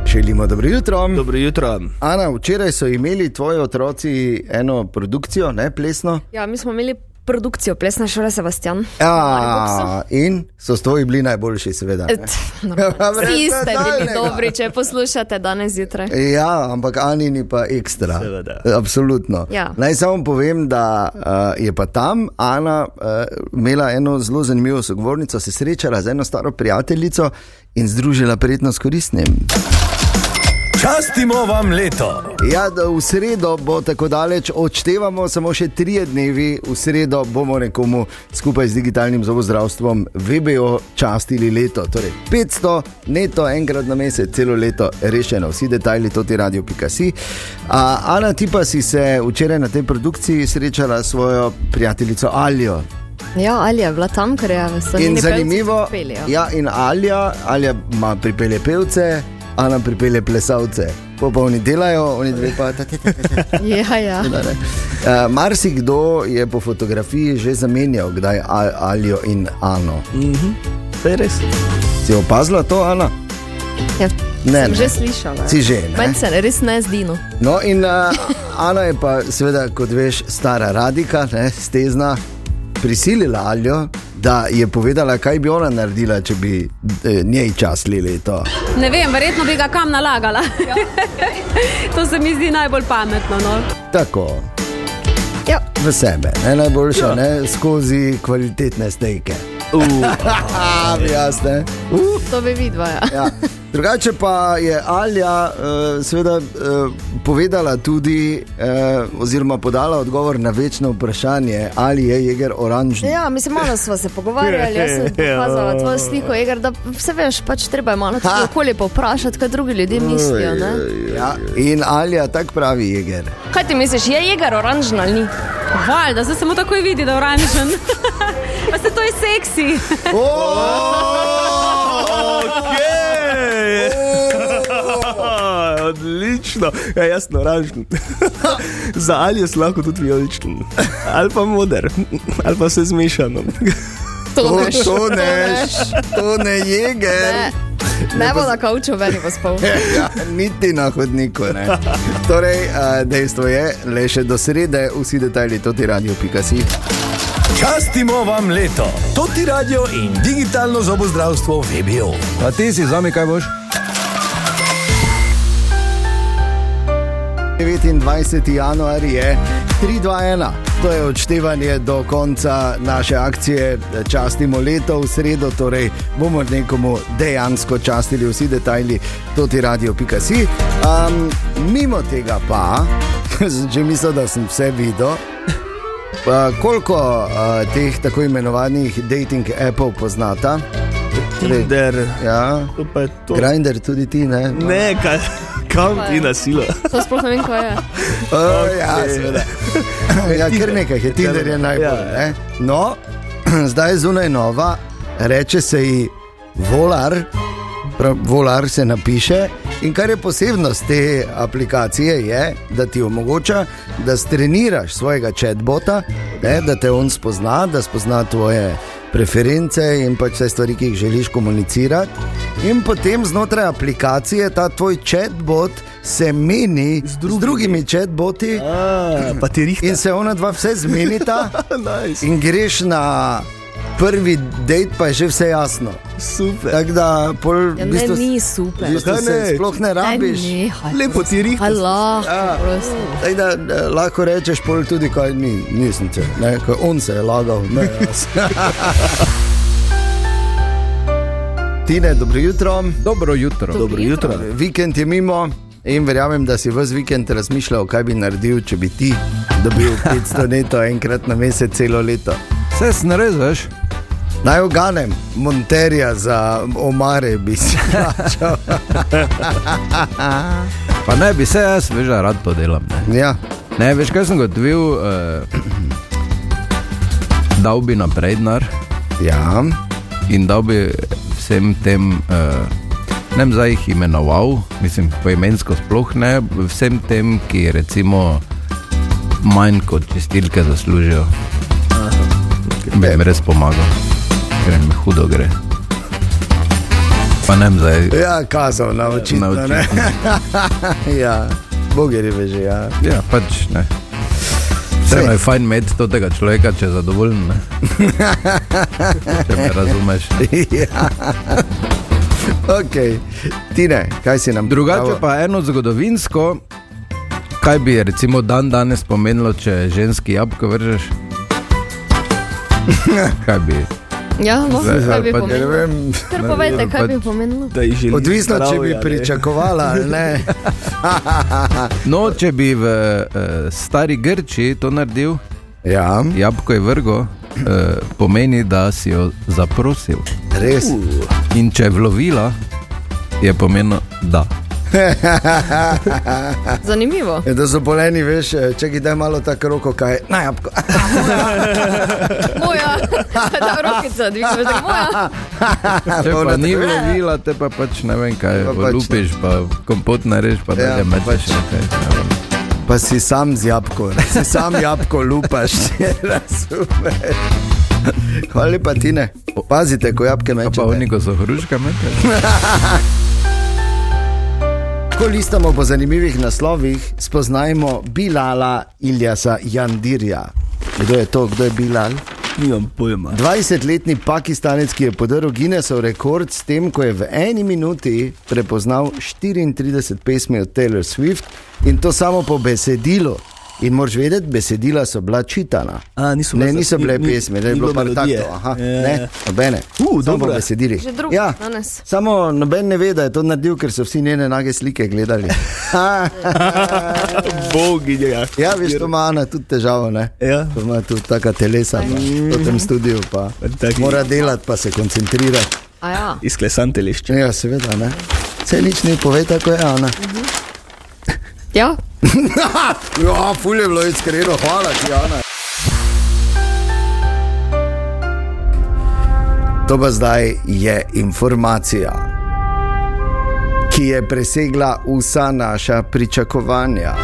Želimo 0.06 0.46
dobro 0.46 0.68
jutro. 0.68 1.08
Dobro 1.08 1.38
jutro. 1.38 1.80
Ana, 2.00 2.28
včeraj 2.28 2.72
so 2.72 2.86
imeli 2.86 3.32
tvoji 3.32 3.58
otroci 3.58 4.44
eno 4.50 4.84
produkcijo, 4.84 5.52
ne 5.52 5.70
plesno. 5.70 6.20
Ja, 6.32 6.46
mi 6.46 6.56
smo 6.56 6.72
imeli 6.72 6.94
produkcijo 7.26 7.74
Plesna 7.74 8.06
šola 8.06 8.30
Sebastian. 8.30 8.84
Ja, 9.00 10.02
in 10.10 10.44
so 10.58 10.76
s 10.76 10.82
tvoji 10.82 11.04
bili 11.04 11.22
najboljši, 11.22 11.72
seveda. 11.72 12.06
Et, 12.08 12.20
ne. 12.62 12.68
normalno. 12.68 13.22
Vsi 13.22 13.50
ste 13.50 13.74
bili 13.84 14.14
dobri, 14.14 14.52
če 14.52 14.70
poslušate 14.70 15.38
danes 15.38 15.72
zjutraj. 15.72 16.32
Ja, 16.32 16.72
ampak 16.72 16.96
Anini 16.96 17.48
pa 17.48 17.66
ekstra. 17.70 18.20
Seveda. 18.20 18.60
Absolutno. 18.76 19.46
Ja. 19.50 19.72
Naj 19.76 19.94
samo 19.94 20.24
povem, 20.24 20.68
da 20.68 21.08
uh, 21.14 21.64
je 21.64 21.72
pa 21.72 21.86
tam 21.86 22.28
Ana 22.36 22.86
uh, 22.86 23.58
imela 23.58 23.90
eno 23.90 24.18
zelo 24.18 24.44
zanimivo 24.44 24.82
sogovornico, 24.82 25.40
se 25.40 25.52
srečala 25.52 26.02
z 26.02 26.08
eno 26.08 26.24
staro 26.24 26.52
prijateljico 26.52 27.30
in 27.74 27.88
združila 27.88 28.36
prijetno 28.36 28.72
s 28.72 28.78
koristnim. 28.78 29.26
Častimo 30.80 31.34
vam 31.34 31.72
leto. 31.72 32.22
Ja, 32.52 32.70
da 32.70 32.84
v 32.88 33.00
sredo 33.00 33.56
bo 33.56 33.80
tako 33.80 34.08
daleč, 34.08 34.50
odštevamo 34.54 35.28
samo 35.28 35.54
še 35.54 35.68
tri 35.68 35.94
dnevi, 36.04 36.58
v 36.68 36.74
sredo 36.76 37.22
bomo 37.24 37.56
nekomu 37.58 38.02
skupaj 38.32 38.68
z 38.68 38.74
digitalnim 38.74 39.24
zobozdravstvom 39.24 40.06
VBO 40.14 40.78
častili 40.94 41.48
leto. 41.50 41.86
Torej 41.92 42.12
500 42.30 42.82
neto 43.06 43.48
enkrat 43.48 43.88
na 43.88 43.94
mesec, 43.94 44.34
celo 44.36 44.54
leto 44.54 44.90
rešeno, 45.00 45.48
vsi 45.48 45.68
detajli 45.68 46.10
to 46.10 46.24
ti 46.24 46.36
radio.si. 46.36 47.12
A, 47.68 48.16
Ana, 48.16 48.32
ti 48.32 48.46
pa 48.46 48.64
si 48.64 48.82
se 48.82 49.20
včeraj 49.24 49.58
na 49.58 49.68
tej 49.68 49.82
produkciji 49.82 50.46
srečala 50.46 51.02
s 51.02 51.10
svojo 51.10 51.52
prijateljico 51.72 52.30
Aljo. 52.32 52.82
Ja, 53.36 53.56
ali 53.60 53.80
je 53.80 53.92
bila 53.92 54.08
tam, 54.08 54.36
ker 54.36 54.50
je 54.50 54.66
pevci 54.68 55.20
zanimivo, 55.20 55.88
ja. 55.92 56.24
ja, 56.28 56.44
in 56.52 56.68
Alja, 56.68 57.32
Alja 57.46 57.74
ima 57.92 58.16
pripelje 58.16 58.60
pevce, 58.64 59.22
Ana 59.56 59.78
pripelje 59.78 60.22
plesalce. 60.22 60.86
Popolni 61.20 61.58
delajo, 61.58 62.04
oni 62.14 62.32
dve 62.32 62.52
pa. 62.56 62.72
Ja, 63.64 63.96
ja. 63.96 64.22
Da, 64.22 64.38
ne. 64.38 64.50
Uh, 64.52 65.30
marsikdo 65.30 66.24
je 66.26 66.46
po 66.46 66.60
fotografiji 66.60 67.36
že 67.36 67.54
zamenjal, 67.54 68.10
kdaj 68.10 68.40
Al- 68.40 68.76
Alijo 68.80 69.18
in 69.24 69.48
Ano. 69.60 70.02
To 71.02 71.08
je 71.08 71.16
res. 71.16 71.32
Si 72.06 72.14
opazila 72.14 72.62
to, 72.62 72.82
Ana? 72.84 73.10
ja. 74.00 74.08
Ne, 74.44 74.62
Sem 74.62 74.70
ne. 74.70 74.76
že 74.76 74.88
slišala. 74.88 75.48
Si 75.48 75.62
že? 75.62 75.82
Meni 75.98 76.14
se 76.14 76.30
res 76.30 76.60
ne 76.60 76.82
zdi. 76.82 77.04
No. 77.04 77.16
No, 77.40 77.60
in 77.60 77.82
uh, 77.84 78.14
Ana 78.58 78.80
je 78.82 78.94
pa, 78.94 79.22
seveda, 79.22 79.68
kot 79.68 79.90
veš, 79.90 80.22
stara 80.28 80.70
radika, 80.72 81.26
ne, 81.32 81.50
stezna, 81.50 82.16
prisilila 82.82 83.38
Aljo, 83.50 83.88
da 84.26 84.46
je 84.50 84.66
povedala, 84.66 85.18
kaj 85.18 85.38
bi 85.38 85.48
ona 85.48 85.68
naredila, 85.70 86.20
če 86.20 86.34
bi 86.34 86.64
eh, 87.04 87.20
njej 87.24 87.52
časli 87.56 88.00
leto. 88.02 88.40
Ne 88.78 88.90
vem, 88.90 89.12
verjetno 89.12 89.44
bi 89.44 89.54
ga 89.56 89.68
kam 89.70 89.90
nalagala. 89.90 90.42
to 91.94 92.06
se 92.06 92.18
mi 92.18 92.34
zdi 92.34 92.50
najbolj 92.50 92.82
pametno. 92.88 93.38
No. 93.44 93.60
Tako. 93.92 94.26
Ja. 95.48 95.60
V 95.84 95.92
sebe, 95.92 96.32
ne 96.44 96.56
najboljša, 96.56 97.14
ne 97.14 97.28
skozi 97.46 98.18
kvalitetne 98.22 98.90
stejke. 98.90 99.34
Uh, 99.72 99.82
Ah, 100.58 100.98
jasne. 101.12 101.62
Uh. 101.92 102.18
To 102.30 102.40
bi 102.40 102.54
videla. 102.54 102.88
Ja. 103.14 103.30
Ja. 103.76 103.82
Drugače 103.82 104.12
pa 104.12 104.56
je 104.56 104.82
Alja 104.86 105.50
uh, 105.50 106.04
seveda, 106.04 106.36
uh, 106.36 106.42
povedala 107.24 107.76
tudi, 107.76 108.44
uh, 108.58 109.22
oziroma 109.22 109.58
podala 109.58 109.98
odgovor 109.98 110.40
na 110.40 110.50
večno 110.50 110.90
vprašanje, 110.90 111.70
ali 111.74 112.04
je 112.04 112.26
jeger 112.26 112.52
oranžni. 112.56 113.08
Ja, 113.08 113.28
mislim, 113.28 113.54
malo 113.54 113.76
smo 113.76 113.96
se 113.96 114.08
pogovarjali, 114.08 114.74
jaz 114.74 114.90
sem 114.90 115.14
pokazala 115.16 115.78
tvojo 115.78 115.98
sliko, 115.98 116.34
Egar, 116.34 116.58
da 116.58 116.72
vse 116.86 117.12
veš, 117.12 117.40
pač 117.40 117.68
treba 117.68 117.90
je 117.90 117.96
malo 117.96 118.20
tudi 118.20 118.44
okolje 118.44 118.74
povprašati, 118.74 119.38
kaj 119.38 119.48
drugi 119.48 119.72
ljudje 119.72 120.00
mislijo. 120.00 120.54
Ne? 120.54 120.72
Ja, 121.16 121.34
in 121.56 121.82
Alja 121.86 122.26
tako 122.26 122.52
pravi 122.54 122.90
jeger. 122.90 123.24
Kaj 123.50 123.66
ti 123.68 123.74
misliš, 123.74 124.06
je 124.06 124.22
jegar 124.28 124.54
oranžen 124.54 125.00
ali 125.00 125.12
ni? 125.12 125.26
Valjda, 125.88 126.24
zdaj 126.24 126.36
samo 126.36 126.54
takoj 126.54 126.80
vidi, 126.80 127.04
da 127.04 127.10
je 127.10 127.16
oranžen. 127.16 127.68
pa 128.70 128.78
se 128.78 128.90
to 128.94 129.00
je 129.02 129.12
seksi. 129.12 129.78
okay. 132.56 133.05
Odlično, 135.88 136.72
ja, 136.96 137.04
jaz 137.04 137.26
sem 137.26 137.36
oranžen. 137.36 137.84
Za 139.06 139.14
ali 139.14 139.48
sem 139.48 139.62
lahko 139.62 139.82
tudi 139.82 140.02
vijoličen, 140.02 140.58
ali 141.12 141.30
pa 141.30 141.44
moder, 141.44 141.88
ali 142.44 142.56
pa 142.56 142.64
vse 142.64 142.84
zmešano. 142.84 143.40
To 144.34 144.56
veš. 144.56 144.84
to 144.84 145.08
ne, 145.08 145.66
to 146.16 146.36
ne 146.44 146.58
jeger. 146.58 147.34
Ne, 147.34 147.52
ne 148.18 148.32
bo 148.34 148.40
na 148.40 148.56
kauču, 148.56 148.96
veni 148.96 149.16
bo 149.22 149.30
spal. 149.30 149.56
Ja, 149.96 150.08
niti 150.30 150.72
na 150.72 150.90
hodniku. 150.90 151.44
Ne. 151.54 151.66
Torej, 152.28 152.68
uh, 152.68 153.08
dejstvo 153.08 153.46
je, 153.46 153.74
le 153.86 154.08
še 154.08 154.24
do 154.24 154.38
srede, 154.38 154.88
vsi 154.92 155.18
detajli 155.18 155.58
to 155.58 155.72
ti 155.72 155.86
radio.si. 155.86 157.15
Častimo 157.60 158.24
vam 158.24 158.50
leto. 158.50 158.84
To 159.14 159.26
ti 159.34 159.44
radio 159.44 159.84
in 159.94 160.12
digitalno 160.22 160.82
zobozdravstvo 160.82 161.60
VBO. 161.60 162.12
A 162.46 162.50
ti 162.50 162.72
si 162.72 162.86
zame, 162.86 163.10
kaj 163.10 163.26
boš? 163.26 163.44
29. 167.58 168.52
januar 168.52 169.04
je 169.04 169.38
3-2-1. 169.82 170.50
To 170.82 170.92
je 170.92 171.04
odštevanje 171.04 171.78
do 171.78 172.04
konca 172.08 172.76
naše 172.78 173.16
akcije 173.16 173.78
Častimo 174.08 174.60
leto 174.60 175.00
v 175.00 175.08
sredo, 175.08 175.50
torej 175.58 175.90
bomo 176.18 176.42
nekomu 176.42 176.98
dejansko 177.18 177.78
častili 177.78 178.28
vsi 178.28 178.48
detajli, 178.48 178.98
to 179.36 179.46
ti 179.46 179.60
radio.si. 179.60 180.46
Um, 180.84 181.30
mimo 181.72 182.02
tega 182.10 182.40
pa, 182.48 182.84
že 183.72 183.84
mislim, 183.84 184.14
da 184.14 184.28
sem 184.28 184.44
vse 184.44 184.70
videl. 184.70 185.35
Uh, 186.26 186.58
koliko 186.62 186.94
uh, 186.94 187.74
teh 187.74 187.98
tako 188.02 188.22
imenovanih 188.22 188.98
dating 189.08 189.46
appov 189.68 189.92
poznata? 189.98 190.58
Tinder. 191.40 191.94
Ja. 192.24 192.66
Grinder 193.36 193.78
tudi 193.78 194.06
ti, 194.06 194.26
ne? 194.26 194.52
Ne, 194.52 194.96
kaj, 195.02 195.18
kam 195.68 196.00
ti 196.10 196.20
na 196.20 196.34
silo. 196.34 196.64
To 196.90 197.02
sploh 197.02 197.22
ne 197.22 197.30
vem, 197.30 197.44
kaj 197.46 197.64
je. 197.64 197.76
O, 198.32 198.42
ja, 198.78 198.96
seveda. 199.14 199.42
ja, 200.40 200.50
kar 200.58 200.74
nekaj 200.74 200.98
je, 201.04 201.12
Tinder 201.12 201.46
je 201.46 201.58
najbolj. 201.58 201.86
Ja. 201.86 202.18
Ne? 202.18 202.34
No, 202.58 202.96
zdaj 203.72 203.90
je 203.90 203.98
zunaj 203.98 204.28
nova, 204.28 204.76
reče 205.18 205.60
se 205.60 205.82
ji 205.82 206.08
Volar, 206.54 207.14
Volar 207.98 208.68
se 208.68 208.84
napiše. 208.84 209.48
In 209.82 209.94
kar 209.94 210.10
je 210.10 210.16
posebnost 210.16 210.84
te 210.88 211.24
aplikacije, 211.34 212.26
je, 212.26 212.54
da 212.70 212.86
ti 212.86 213.02
omogoča, 213.02 213.66
da 214.06 214.16
streniraš 214.16 214.94
svojega 214.94 215.30
chatbota, 215.40 216.02
ne, 216.42 216.60
da 216.60 216.76
te 216.76 216.90
on 216.90 217.10
spozna, 217.10 217.66
da 217.66 217.82
spozna 217.82 218.24
tvoje 218.24 218.76
preference 219.12 219.82
in 220.04 220.16
pač 220.16 220.32
vse 220.36 220.48
stvari, 220.48 220.74
ki 220.74 220.90
jih 220.90 220.94
želiš 220.94 221.28
komunicirati. 221.28 222.10
In 222.68 222.82
potem 222.82 223.24
znotraj 223.24 223.66
aplikacije 223.66 224.50
ta 224.50 224.68
tvoj 224.68 224.96
chatbot 225.04 225.70
se 226.02 226.32
meni 226.32 227.02
z, 227.04 227.16
drugimi. 227.16 227.38
z 227.38 227.40
drugimi 227.40 227.84
chatboti. 227.84 228.58
A. 228.62 229.32
In 229.82 229.96
se 229.96 230.12
ona 230.12 230.34
dva 230.34 230.50
vse 230.50 230.74
zmenita, 230.74 231.50
nice. 231.88 232.26
in 232.26 232.40
greš 232.40 232.80
na 232.80 233.40
prvi 233.98 234.38
dejt, 234.66 234.88
pa 234.98 235.06
je 235.06 235.12
že 235.14 235.26
vse 235.26 235.46
jasno. 235.48 235.90
Super. 236.18 236.70
Tako 236.70 236.92
da, 236.92 237.08
pol, 237.40 237.56
Ja, 237.56 237.72
v 237.74 237.78
ne, 237.78 237.86
bistvu, 237.86 238.16
ni 238.16 238.40
super. 238.40 238.88
Zakaj 238.94 239.22
se 239.22 239.30
ne? 239.32 239.54
sploh 239.54 239.80
ne 239.80 239.94
rabiš. 239.94 240.40
Nehaj. 240.42 240.92
Lepo 240.94 241.22
ti 241.22 241.42
rihta. 241.42 241.64
Allah, 241.64 242.24
Ja. 242.24 242.56
Tako 243.22 243.34
da, 243.34 243.48
eh, 243.50 243.88
lahko 243.88 244.24
rečeš 244.24 244.60
pol 244.60 244.84
tudi, 244.84 245.08
kaj 245.08 245.32
ni, 245.32 245.64
nisem 245.70 246.08
se, 246.12 246.24
ne, 246.40 246.58
ko 246.58 246.76
on 246.80 247.00
se 247.00 247.12
je 247.12 247.22
lagal, 247.22 247.62
ne 247.70 247.82
jaz. 248.00 248.26
Tine, 251.86 252.14
dobro 252.14 252.38
jutro. 252.38 252.84
Dobro 253.04 253.34
jutro. 253.34 253.74
Dobro 253.74 254.02
jutro. 254.02 254.30
Vikend 254.52 254.98
je 254.98 255.06
mimo 255.06 255.48
in 255.84 256.04
verjamem, 256.04 256.44
da 256.44 256.58
si 256.58 256.70
vse 256.70 256.94
vikend 256.94 257.30
razmišljal, 257.30 257.86
kaj 257.86 258.02
bi 258.02 258.14
naredil, 258.14 258.60
če 258.60 258.76
bi 258.76 258.88
ti 258.88 259.14
dobil 259.64 259.90
500 260.26 260.48
neto 260.48 260.82
enkrat 260.82 261.26
na 261.26 261.34
mesec 261.34 261.70
celo 261.72 262.00
leto. 262.00 262.32
Vse 262.72 262.92
snarezeš? 262.92 263.68
Naj 264.46 264.60
oganem, 264.60 265.10
monterja 265.36 266.14
za 266.14 266.60
omare 266.76 267.38
bi 267.38 267.56
si 267.56 267.78
plačal. 267.90 268.56
Pa 271.06 271.16
ne 271.16 271.34
bi 271.34 271.46
se 271.46 271.58
jaz, 271.58 271.90
veš, 271.90 272.06
rad 272.06 272.36
to 272.44 272.54
delam. 272.54 272.86
Ne, 273.08 273.18
Ja, 273.18 273.34
ne 273.78 273.94
veš, 273.94 274.10
kaj 274.14 274.24
sem 274.24 274.38
gotovil, 274.38 274.78
uh, 274.78 275.02
dal 277.64 277.80
bi 277.80 277.98
naprej 277.98 278.36
denar 278.36 278.64
ja. 279.18 279.64
in 280.30 280.46
dal 280.46 280.62
bi 280.62 280.92
vsem 281.34 281.74
tem, 281.82 282.12
uh, 282.30 282.70
ne 283.34 283.42
vem, 283.42 283.52
zdaj 283.52 283.74
jih 283.74 283.88
imenoval, 283.98 284.60
mislim, 284.78 285.10
poimensko 285.26 285.74
sploh 285.74 286.14
ne, 286.14 286.36
vsem 286.70 287.02
tem, 287.08 287.40
ki 287.50 287.72
recimo 287.74 288.40
manj 289.42 289.82
kot 289.90 290.06
čistilke 290.14 290.62
zaslužijo. 290.62 291.26
Bi 292.94 293.10
jim 293.10 293.26
res 293.26 293.42
pomagal, 293.42 294.05
jim 294.72 294.92
hudo 295.04 295.26
gre. 295.26 295.48
Pa 297.46 297.56
ne 297.56 297.64
vem, 297.68 297.78
zdaj. 297.78 298.08
Ja, 298.20 298.44
kazal 298.44 298.94
na 298.96 299.08
očitno, 299.08 299.52
Na 299.54 299.66
ne. 299.66 299.80
očitno. 299.80 300.02
ja, 301.22 301.46
bogeri 301.94 302.30
ve 302.30 302.48
že, 302.48 302.62
ja. 302.62 302.88
Ja, 303.02 303.22
pač 303.30 303.68
ne. 303.74 303.86
Vseeno 305.06 305.32
je 305.32 305.38
fajn 305.38 305.62
imeti 305.62 305.94
tega 306.10 306.30
človeka, 306.30 306.72
če 306.72 306.86
je 306.86 306.90
zadovoljen. 306.92 307.38
Ne? 307.46 307.54
če 309.46 309.56
me 309.56 309.68
razumeš. 309.74 310.26
ja. 310.82 311.06
Ok, 312.66 312.94
Tine, 313.74 314.08
kaj 314.24 314.38
si 314.38 314.52
nam 314.52 314.68
Drugače 314.68 314.98
pripravil? 315.00 315.20
pa 315.20 315.44
eno 315.44 315.60
zgodovinsko, 315.62 316.56
kaj 317.62 317.78
bi 317.78 318.02
recimo 318.02 318.42
dan 318.42 318.70
danes 318.70 319.04
pomenilo, 319.04 319.52
če 319.52 319.86
ženski 319.94 320.32
jabolko 320.34 320.68
vržeš? 320.74 321.02
kaj 323.46 323.58
bi? 323.58 323.78
Ja, 324.38 324.60
no, 324.62 324.80
Zdaj, 324.82 325.00
kaj 325.00 325.20
bi 325.22 325.32
pa- 325.32 325.38
Ne 325.38 325.42
pomenilo? 325.42 325.70
vem, 325.76 326.12
Kar 326.30 326.42
povejte, 326.44 326.88
kaj 326.88 327.06
bi 327.08 327.20
pomenilo. 327.20 327.66
Odvisno, 328.12 328.54
če 328.54 328.78
bi 328.78 328.88
zdravja, 328.88 328.94
ne. 328.94 329.00
pričakovala 329.00 329.84
ali 329.86 330.04
ne. 330.06 330.40
No, 332.04 332.30
če 332.30 332.52
bi 332.52 332.74
v 332.74 332.84
uh, 332.84 333.32
stari 333.70 334.16
Grči 334.16 334.74
to 334.74 334.90
naredil, 334.90 335.36
Ja, 335.84 336.24
jabolko 336.36 336.72
je 336.72 336.80
vrgo, 336.80 337.16
uh, 337.18 337.26
pomeni, 338.16 338.64
da 338.64 338.92
si 338.92 339.10
jo 339.10 339.28
zaprosil. 339.48 340.18
res. 340.52 340.84
In 341.54 341.70
če 341.70 341.84
je 341.84 341.90
vlovila, 341.90 342.52
je 343.40 343.54
pomenilo 343.54 344.00
da. 344.22 344.44
Zanimivo. 346.82 347.42
Ja, 347.46 347.54
Da 347.54 347.66
so 347.66 347.80
boleni, 347.80 348.22
veš, 348.22 348.50
če 348.76 348.90
ti 348.90 349.00
daj 349.00 349.14
malo 349.14 349.40
tako 349.40 349.68
roko, 349.68 349.92
kaj 349.92 350.12
je 350.12 350.20
najapko. 350.28 350.70
Moja, 352.64 352.96
da 353.54 353.76
rokica, 353.82 354.30
dviguješ 354.30 354.66
tako 354.66 354.82
moja. 354.82 355.28
Če 356.22 356.32
pa 356.44 356.56
ni 356.56 356.76
vlovila, 356.76 357.38
te 357.38 357.54
pa 357.54 357.68
pač 357.68 358.02
ne 358.02 358.16
vem 358.16 358.36
kaj, 358.36 358.64
Pa 358.64 358.74
pač 358.78 358.94
lupiš, 358.94 359.30
pa 359.42 359.50
kompot 359.84 360.24
narediš, 360.24 360.60
pa 360.66 360.72
Ja, 360.74 360.96
da 360.96 361.04
ne 361.04 361.18
pač. 361.18 361.26
mečeš. 361.26 361.48
nekaj. 361.50 361.82
Pa 362.86 362.98
si 362.98 363.20
sam 363.20 363.56
z 363.56 363.66
jabko, 363.66 364.12
ne? 364.14 364.22
si 364.24 364.44
sam 364.44 364.76
jabko 364.76 365.22
lupaš, 365.24 365.72
če 365.90 366.12
razumeš. 366.22 367.18
Hvala 368.52 368.68
lepa, 368.68 368.94
Tine. 368.94 369.28
Pazite, 369.68 370.12
ko 370.14 370.24
jabke 370.24 370.54
Pa 370.54 370.60
mečete. 370.60 370.82
oni, 370.84 371.08
ko 371.08 371.18
so 371.18 371.34
hruška, 371.34 371.78
mečeš. 371.78 373.25
Ko 375.18 375.26
listamo 375.26 375.72
po 375.72 375.84
zanimivih 375.84 376.40
naslovih, 376.40 377.14
spoznajmo 377.18 378.02
Bilala 378.08 378.84
Iljasa 379.00 379.56
Jandirja. 379.62 380.44
Kdo 381.00 381.14
je 381.14 381.26
to, 381.26 381.46
kdo 381.46 381.64
je 381.64 381.70
Bilal? 381.70 382.12
Nimam 382.58 382.92
pojma. 382.96 383.32
20-letni 383.32 384.16
pakistanec, 384.24 384.92
ki 384.92 385.04
je 385.04 385.12
podaril 385.12 385.52
Guinnessov 385.52 386.00
rekord 386.00 386.52
s 386.52 386.68
tem, 386.68 386.90
ko 386.90 387.02
je 387.02 387.12
v 387.12 387.28
eni 387.32 387.64
minuti 387.64 388.32
prepoznal 388.48 389.08
34 389.42 390.20
pesmi 390.24 390.60
od 390.60 390.72
Taylor 390.72 391.04
Swift 391.04 391.44
in 391.86 391.96
to 391.98 392.12
samo 392.12 392.42
po 392.42 392.58
besedilu. 392.58 393.38
In 393.80 393.92
moraš 393.92 394.14
vedeti, 394.16 394.46
besedila 394.46 395.06
so 395.06 395.20
bila 395.20 395.42
čitana. 395.42 396.00
A, 396.14 396.34
niso 396.34 396.56
ne, 396.56 396.60
bile 396.60 396.72
za- 396.72 396.78
niso 396.78 396.98
bile 396.98 397.18
ni- 397.18 397.26
ni- 397.26 397.34
pesmi, 397.34 397.54
ne 397.54 397.62
ni 397.62 397.68
je 397.68 397.74
bilo 397.74 397.92
bilo 397.92 397.94
par 397.94 398.14
taktov. 398.16 398.54
Aha, 398.54 398.70
Ja, 398.70 398.76
ne, 398.76 399.12
ja. 399.12 399.28
nobene. 399.46 399.76
Uh, 399.76 399.84
Samo 399.96 400.08
po 400.08 400.22
dobro. 400.22 400.52
drugi 401.12 401.34
Ja, 401.34 401.52
danes. 401.60 402.00
samo 402.04 402.52
noben 402.52 402.88
ne 402.88 402.96
ve, 402.96 403.14
da 403.14 403.22
je 403.22 403.32
to 403.32 403.42
naredil, 403.42 403.76
ker 403.76 403.92
so 403.92 404.02
vsi 404.02 404.22
njene 404.22 404.48
nage 404.48 404.72
slike 404.72 405.08
gledali. 405.08 405.48
Boginja. 407.74 408.46
Ja, 408.56 408.72
veš, 408.72 408.92
to 408.92 409.04
ima 409.04 409.18
Ana 409.18 409.44
tudi 409.44 409.64
težavo, 409.66 410.10
ne? 410.10 410.28
Ja. 410.40 410.66
To 410.66 410.80
ima 410.80 411.02
tudi 411.02 411.20
taka 411.22 411.52
telesa 411.52 411.98
pa, 412.00 412.14
v 412.50 412.64
tem 412.64 412.78
studiu, 412.78 413.20
pa 413.30 413.50
Taki- 413.78 414.00
mora 414.00 414.22
delati, 414.24 414.66
pa 414.66 414.76
se 414.76 414.90
koncentrirati. 414.90 415.76
A 416.00 416.10
ja. 416.10 416.36
Izklesan 416.42 416.92
telešče. 416.92 417.32
Ja, 417.34 417.52
seveda, 417.52 417.96
ne. 417.96 418.10
Vse 418.64 418.82
nič 418.82 419.02
ni 419.02 419.16
pove, 419.16 419.44
tako 419.44 419.70
je 419.70 419.78
Ana. 419.80 420.08
Ja, 421.74 421.96
Ja, 423.24 423.54
ful 423.62 423.80
je 423.80 423.88
bilo 423.88 424.02
iskreno, 424.06 424.56
hvala 424.60 424.90
ti, 424.90 425.12
Ana. 425.12 425.40
To 429.88 429.98
pa 429.98 430.10
zdaj 430.10 430.54
je 430.64 431.02
informacija, 431.12 432.12
ki 433.94 434.06
je 434.06 434.28
presegla 434.28 435.02
vsa 435.18 435.52
naša 435.52 436.02
pričakovanja. 436.02 437.14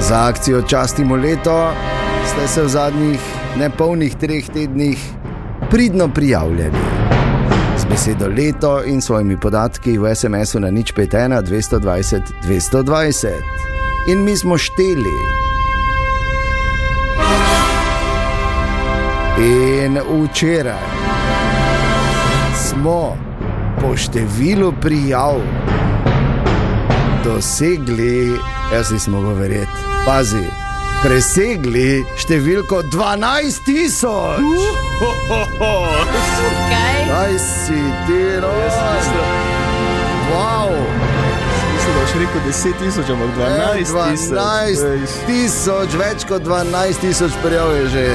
Za 0.00 0.26
akcijo 0.26 0.62
Častimo 0.62 1.16
leto 1.16 1.70
ste 2.26 2.48
se 2.48 2.62
v 2.62 2.68
zadnjih 2.68 3.20
nepolnih 3.58 4.14
treh 4.14 4.44
tednih 4.54 4.98
pridno 5.70 6.08
prijavljali. 6.08 6.97
Besedo 7.98 8.28
leto 8.28 8.84
in 8.84 9.02
svojimi 9.02 9.36
podatki 9.40 9.98
v 9.98 10.14
SMS-u 10.14 10.60
na 10.60 10.70
nič 10.70 10.94
51 10.94 11.42
220 11.42 12.22
220. 12.46 13.28
In 14.06 14.22
mi 14.22 14.36
smo 14.36 14.58
šteli. 14.58 15.18
In 19.42 19.98
včeraj 19.98 20.86
smo 22.54 23.18
po 23.82 23.90
številu 23.96 24.70
prijav 24.78 25.42
dosegli, 27.26 28.38
jaz 28.70 28.94
nisem 28.94 29.18
mogel 29.18 29.34
verjeti, 29.42 29.82
pazi, 30.06 30.46
presegli 31.02 32.06
številko 32.14 32.86
12 32.94 33.66
tisoč. 33.66 34.38
kaj? 36.70 36.87
Kaj 37.18 37.38
si 37.38 37.82
ti, 38.06 38.40
rojen? 38.40 38.70
Wow. 40.32 40.70
Mislim, 41.74 41.94
da 41.94 42.00
boš 42.00 42.10
rekel 42.14 42.40
10 42.48 42.78
tisoč, 42.78 43.10
ampak 43.10 43.28
12 43.38 43.78
tisoč. 44.10 44.38
12 44.38 45.26
tisoč, 45.26 45.94
več 45.98 46.24
kot 46.28 46.42
12 46.42 47.00
tisoč 47.00 47.32
prijav 47.42 47.74
je 47.74 47.86
že. 47.86 48.06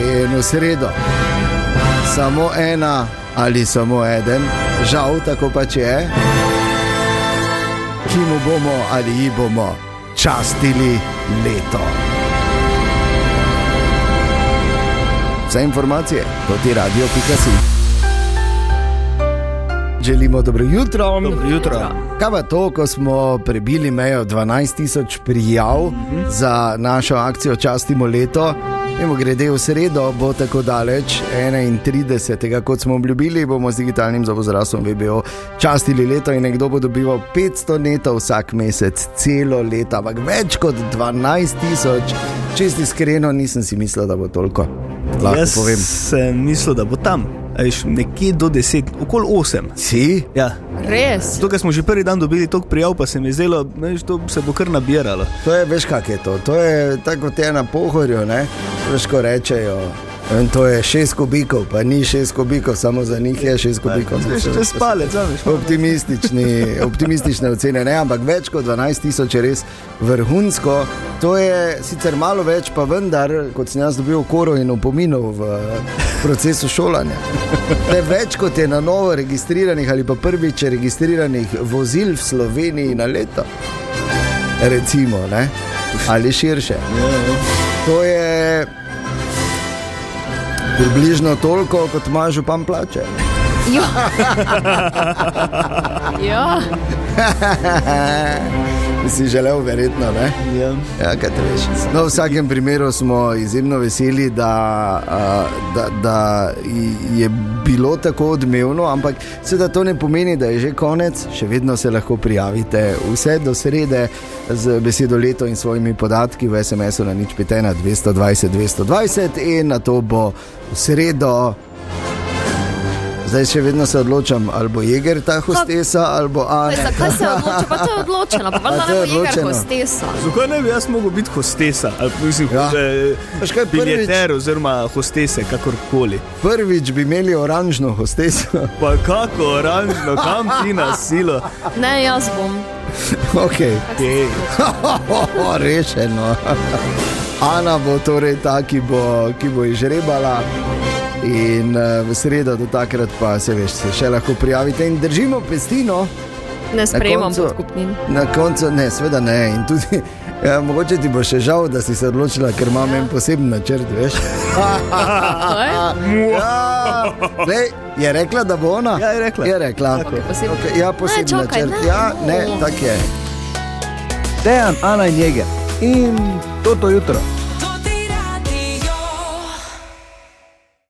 In 0.00 0.32
v 0.36 0.42
sredo, 0.42 0.88
samo 2.14 2.50
ena 2.56 3.06
ali 3.36 3.66
samo 3.66 4.00
eden, 4.06 4.42
žal 4.88 5.20
tako 5.24 5.50
pač 5.52 5.76
je, 5.76 5.96
ki 8.08 8.18
mu 8.18 8.40
bomo 8.48 8.78
ali 8.92 9.12
ji 9.12 9.30
bomo 9.36 9.76
častili 10.16 10.96
leto. 11.44 12.09
Vse 15.50 15.62
informacije, 15.62 16.24
je 16.68 16.74
radio 16.74 17.06
Picasso. 17.14 17.50
Želimo 20.00 20.42
dobro 20.42 20.64
jutro. 20.64 21.20
Dobro 21.20 21.48
jutro. 21.48 21.88
Kaj 22.18 22.30
pa 22.30 22.42
to, 22.42 22.70
ko 22.70 22.86
smo 22.86 23.38
prebili 23.38 23.90
mejo 23.90 24.24
12.000 24.24 25.18
prijav 25.24 25.78
mm 25.80 25.94
-hmm. 25.94 26.28
za 26.28 26.74
našo 26.78 27.14
akcijo 27.14 27.56
Častimo 27.56 28.06
leto? 28.06 28.54
Mimo 29.00 29.14
grede 29.14 29.50
v 29.50 29.58
sredo 29.58 30.12
bo 30.12 30.32
tako 30.32 30.62
daleč, 30.62 31.22
31. 31.34 32.60
kot 32.60 32.80
smo 32.80 32.94
obljubili, 32.94 33.46
bomo 33.46 33.70
z 33.70 33.76
digitalnim 33.76 34.26
zobozdravstvom 34.26 34.84
VBO 34.84 35.22
častili 35.58 36.06
leto 36.06 36.32
in 36.32 36.42
nekdo 36.42 36.68
bo 36.68 36.78
dobival 36.78 37.20
500 37.34 37.78
netov 37.78 38.16
vsak 38.16 38.52
mesec, 38.52 39.08
celo 39.16 39.62
leto, 39.62 39.96
ampak 39.96 40.16
več 40.26 40.56
kot 40.56 40.74
12.000, 40.92 42.00
čest 42.56 42.78
iskreno, 42.78 43.32
nisem 43.32 43.62
si 43.62 43.76
mislil, 43.76 44.06
da 44.06 44.16
bo 44.16 44.28
toliko. 44.28 44.66
Lahko 45.22 45.38
Jaz 45.38 45.54
povem. 45.54 45.76
sem 45.76 46.44
mislil, 46.44 46.74
da 46.74 46.84
bo 46.84 46.96
tam. 46.96 47.26
a 47.58 47.62
Veš, 47.62 47.84
nekje 47.84 48.32
do 48.32 48.48
10, 48.48 48.84
okoli 49.02 49.26
8. 49.26 49.64
Si? 49.76 50.24
Ja. 50.34 50.56
Res. 50.86 51.38
Tukaj 51.40 51.58
smo 51.58 51.72
že 51.72 51.82
prvi 51.82 52.04
dan 52.04 52.18
dobili 52.18 52.46
toliko 52.46 52.68
prijav, 52.68 52.94
pa 52.94 53.06
se 53.06 53.20
mi 53.20 53.28
je 53.28 53.32
zdelo, 53.32 53.64
da 53.64 53.98
to 53.98 54.20
se 54.28 54.40
bo 54.40 54.52
kar 54.52 54.70
nabiralo. 54.70 55.26
To 55.44 55.54
je, 55.54 55.64
veš, 55.64 55.84
kak 55.84 56.08
je 56.08 56.18
to. 56.18 56.38
To 56.38 56.54
je 56.54 56.96
tako 57.04 57.20
kot 57.20 57.38
je 57.38 57.52
na 57.52 57.64
pohorju, 57.64 58.26
ne? 58.26 58.46
Veš, 58.92 59.06
ko 59.06 59.22
rečejo. 59.22 60.09
In 60.38 60.48
to 60.48 60.66
je 60.66 60.82
šest 60.82 61.14
kubikov, 61.14 61.64
pa 61.70 61.82
ni 61.82 62.04
šest 62.04 62.32
kubikov, 62.32 62.76
samo 62.76 63.04
za 63.04 63.18
njih 63.18 63.44
je 63.44 63.58
šest 63.58 63.80
kubikov. 63.82 64.18
Veš, 64.30 64.44
če 64.54 64.64
spalec, 64.64 65.14
veš. 65.14 65.42
Optimistični, 65.46 66.66
optimistične 66.84 67.50
ocene, 67.50 67.82
ne, 67.84 67.96
ampak 67.98 68.22
več 68.22 68.48
kot 68.48 68.64
12 68.64 69.02
tisoč 69.02 69.34
je 69.34 69.42
res 69.42 69.64
vrhunsko. 70.00 70.76
To 71.20 71.34
je 71.36 71.80
sicer 71.82 72.16
malo 72.16 72.46
več, 72.46 72.70
pa 72.74 72.86
vendar, 72.86 73.34
kot 73.56 73.68
sem 73.68 73.82
jaz 73.82 73.98
dobil 73.98 74.22
koro 74.30 74.54
in 74.56 74.70
opominov 74.70 75.32
v 75.40 75.50
procesu 76.22 76.70
šolanja. 76.70 77.18
To 77.88 77.98
je 77.98 78.02
več 78.06 78.38
kot 78.38 78.58
je 78.58 78.68
na 78.70 78.78
novo 78.80 79.16
registriranih 79.18 79.90
ali 79.90 80.06
pa 80.06 80.14
prvič 80.14 80.62
registriranih 80.76 81.58
vozil 81.74 82.14
v 82.14 82.22
Sloveniji 82.22 82.94
na 82.94 83.10
leto. 83.10 83.42
Recimo, 84.62 85.26
ne? 85.26 85.48
ali 86.08 86.32
širše. 86.32 86.76
To 87.86 88.02
je 88.04 88.66
približno 90.80 91.36
toliko, 91.36 91.88
kot 91.92 92.06
ima 92.06 92.30
župan 92.30 92.64
plače. 92.64 93.02
Ja. 93.72 93.82
ja. 96.32 96.60
Si 99.08 99.28
želel, 99.28 99.60
verjetno, 99.60 100.06
ne? 100.12 100.32
Ja. 100.60 100.68
Ja, 101.00 101.10
kaj 101.20 101.30
te 101.30 101.42
veš. 101.52 101.60
No, 101.94 102.02
v 102.02 102.06
vsakem 102.06 102.48
primeru 102.48 102.92
smo 102.92 103.34
izjemno 103.34 103.78
veseli, 103.78 104.30
da, 104.30 105.02
da, 105.74 105.86
da 106.02 106.50
je 107.16 107.30
bilo 107.70 107.96
tako 107.96 108.26
odmevno, 108.30 108.84
ampak 108.84 109.14
seveda 109.44 109.68
to 109.68 109.84
ne 109.84 109.94
pomeni, 109.98 110.36
da 110.36 110.46
je 110.46 110.58
že 110.58 110.72
konec, 110.72 111.26
še 111.34 111.46
vedno 111.46 111.76
se 111.76 111.90
lahko 111.90 112.16
prijavite 112.16 112.94
vse 113.12 113.38
do 113.38 113.54
srede 113.54 114.08
z 114.50 114.80
besedo 114.80 115.18
leto 115.18 115.46
in 115.46 115.56
svojimi 115.56 115.94
podatki 115.94 116.48
v 116.48 116.64
SMS-u 116.64 117.04
na 117.04 117.14
nič 117.14 117.34
petena 117.36 117.74
220 117.74 118.50
220 118.50 119.38
in 119.38 119.68
na 119.68 119.78
to 119.78 120.00
bo 120.00 120.32
v 120.72 120.76
sredo. 120.76 121.54
Zdaj 123.30 123.44
še 123.46 123.60
vedno 123.60 123.86
se 123.86 123.98
odločam, 123.98 124.48
ali 124.50 124.68
bo 124.68 124.82
Jeger 124.82 125.20
ta 125.22 125.36
hostesa, 125.40 126.00
ali 126.08 126.28
bo 126.28 126.46
Ana. 126.48 126.74
Zakaj 126.76 127.10
se 127.12 127.28
odloča? 127.36 127.64
Pa 127.68 127.76
to 127.78 127.88
je 127.88 128.00
odločeno, 128.00 128.50
pa 128.52 128.70
je 128.70 128.78
ne 128.78 128.94
bo 128.96 129.02
odločeno. 129.02 129.46
hostesa. 129.48 130.06
Zakaj 130.24 130.48
ne 130.48 130.58
bi 130.60 130.68
jaz 130.68 130.88
mogel 130.88 131.10
biti 131.10 131.30
hostesa 131.30 131.92
ali 131.98 132.10
pa 132.10 132.26
mislim, 132.26 132.48
Ja. 132.52 132.62
ja. 132.62 132.70
Prvič- 132.70 133.70
biljeter 133.70 134.32
oziroma 134.32 134.88
hostese, 134.88 135.44
kakorkoli. 135.44 136.18
Prvič 136.42 136.92
bi 136.92 137.02
imeli 137.02 137.34
oranžno 137.34 137.92
hosteso. 137.92 138.46
Pa 138.80 138.96
kako 138.98 139.44
oranžno, 139.52 140.16
kam 140.16 140.50
ti 140.58 140.72
na 140.72 140.96
silo? 140.96 141.40
Ne, 141.76 142.02
jaz 142.04 142.24
bom. 142.36 142.58
Okay. 143.36 143.78
Ej, 144.00 144.26
Rešeno. 145.58 146.34
Ana 147.40 147.78
bo 147.78 147.98
torej 148.00 148.36
ta, 148.36 148.62
ki 148.62 148.80
bo, 148.82 149.02
ki 149.32 149.48
bo 149.48 149.64
izžrebala. 149.64 150.40
In 151.22 151.76
uh, 151.76 151.82
v 152.02 152.14
sredo 152.14 152.56
do 152.56 152.66
takrat 152.66 153.08
pa 153.20 153.38
se 153.38 153.54
veš, 153.54 153.70
se 153.72 153.92
še 153.92 154.08
lahko 154.08 154.34
prijavite 154.34 154.86
in 154.86 155.00
držimo 155.00 155.40
pestino. 155.40 156.06
Ne 156.74 156.86
sprejemam 156.86 157.22
koncu- 157.24 157.42
podkupnin. 157.42 157.94
Na 158.08 158.24
koncu, 158.26 158.70
ne, 158.70 158.90
seveda 158.90 159.20
ne. 159.20 159.48
In 159.48 159.66
tudi, 159.66 160.00
ja, 160.46 160.60
mogoče 160.60 160.96
ti 160.96 161.08
bo 161.08 161.22
še 161.22 161.40
žal, 161.40 161.68
da 161.68 161.82
si 161.82 161.94
se 161.94 162.08
odločila, 162.08 162.52
ker 162.52 162.68
imam 162.68 162.94
en 162.94 163.08
poseben 163.08 163.48
načrt, 163.48 163.90
veš. 163.92 164.12
ja, 166.32 167.12
glej, 167.44 167.66
je 167.98 168.12
rekla, 168.12 168.44
da 168.44 168.56
bo 168.56 168.72
ona? 168.72 168.96
Ja, 169.00 169.08
je 169.08 169.20
rekla. 169.20 169.46
Je 169.46 169.58
rekla. 169.58 169.96
Okej, 169.98 170.22
poseben. 170.28 170.54
Okay, 170.54 170.78
ja, 170.78 170.92
poseben 170.92 171.22
Ne, 171.22 171.28
čakaj, 171.28 171.62
načrt. 171.62 171.82
ne. 171.82 171.88
Ja, 171.88 172.12
ne, 172.26 172.38
tak 172.60 172.82
je. 172.82 172.96
Dejan, 174.44 174.74
Ana 174.82 175.06
in 175.06 175.18
Jeger. 175.18 175.44
In 175.80 176.16
toto 176.64 176.88
jutro. 176.88 177.20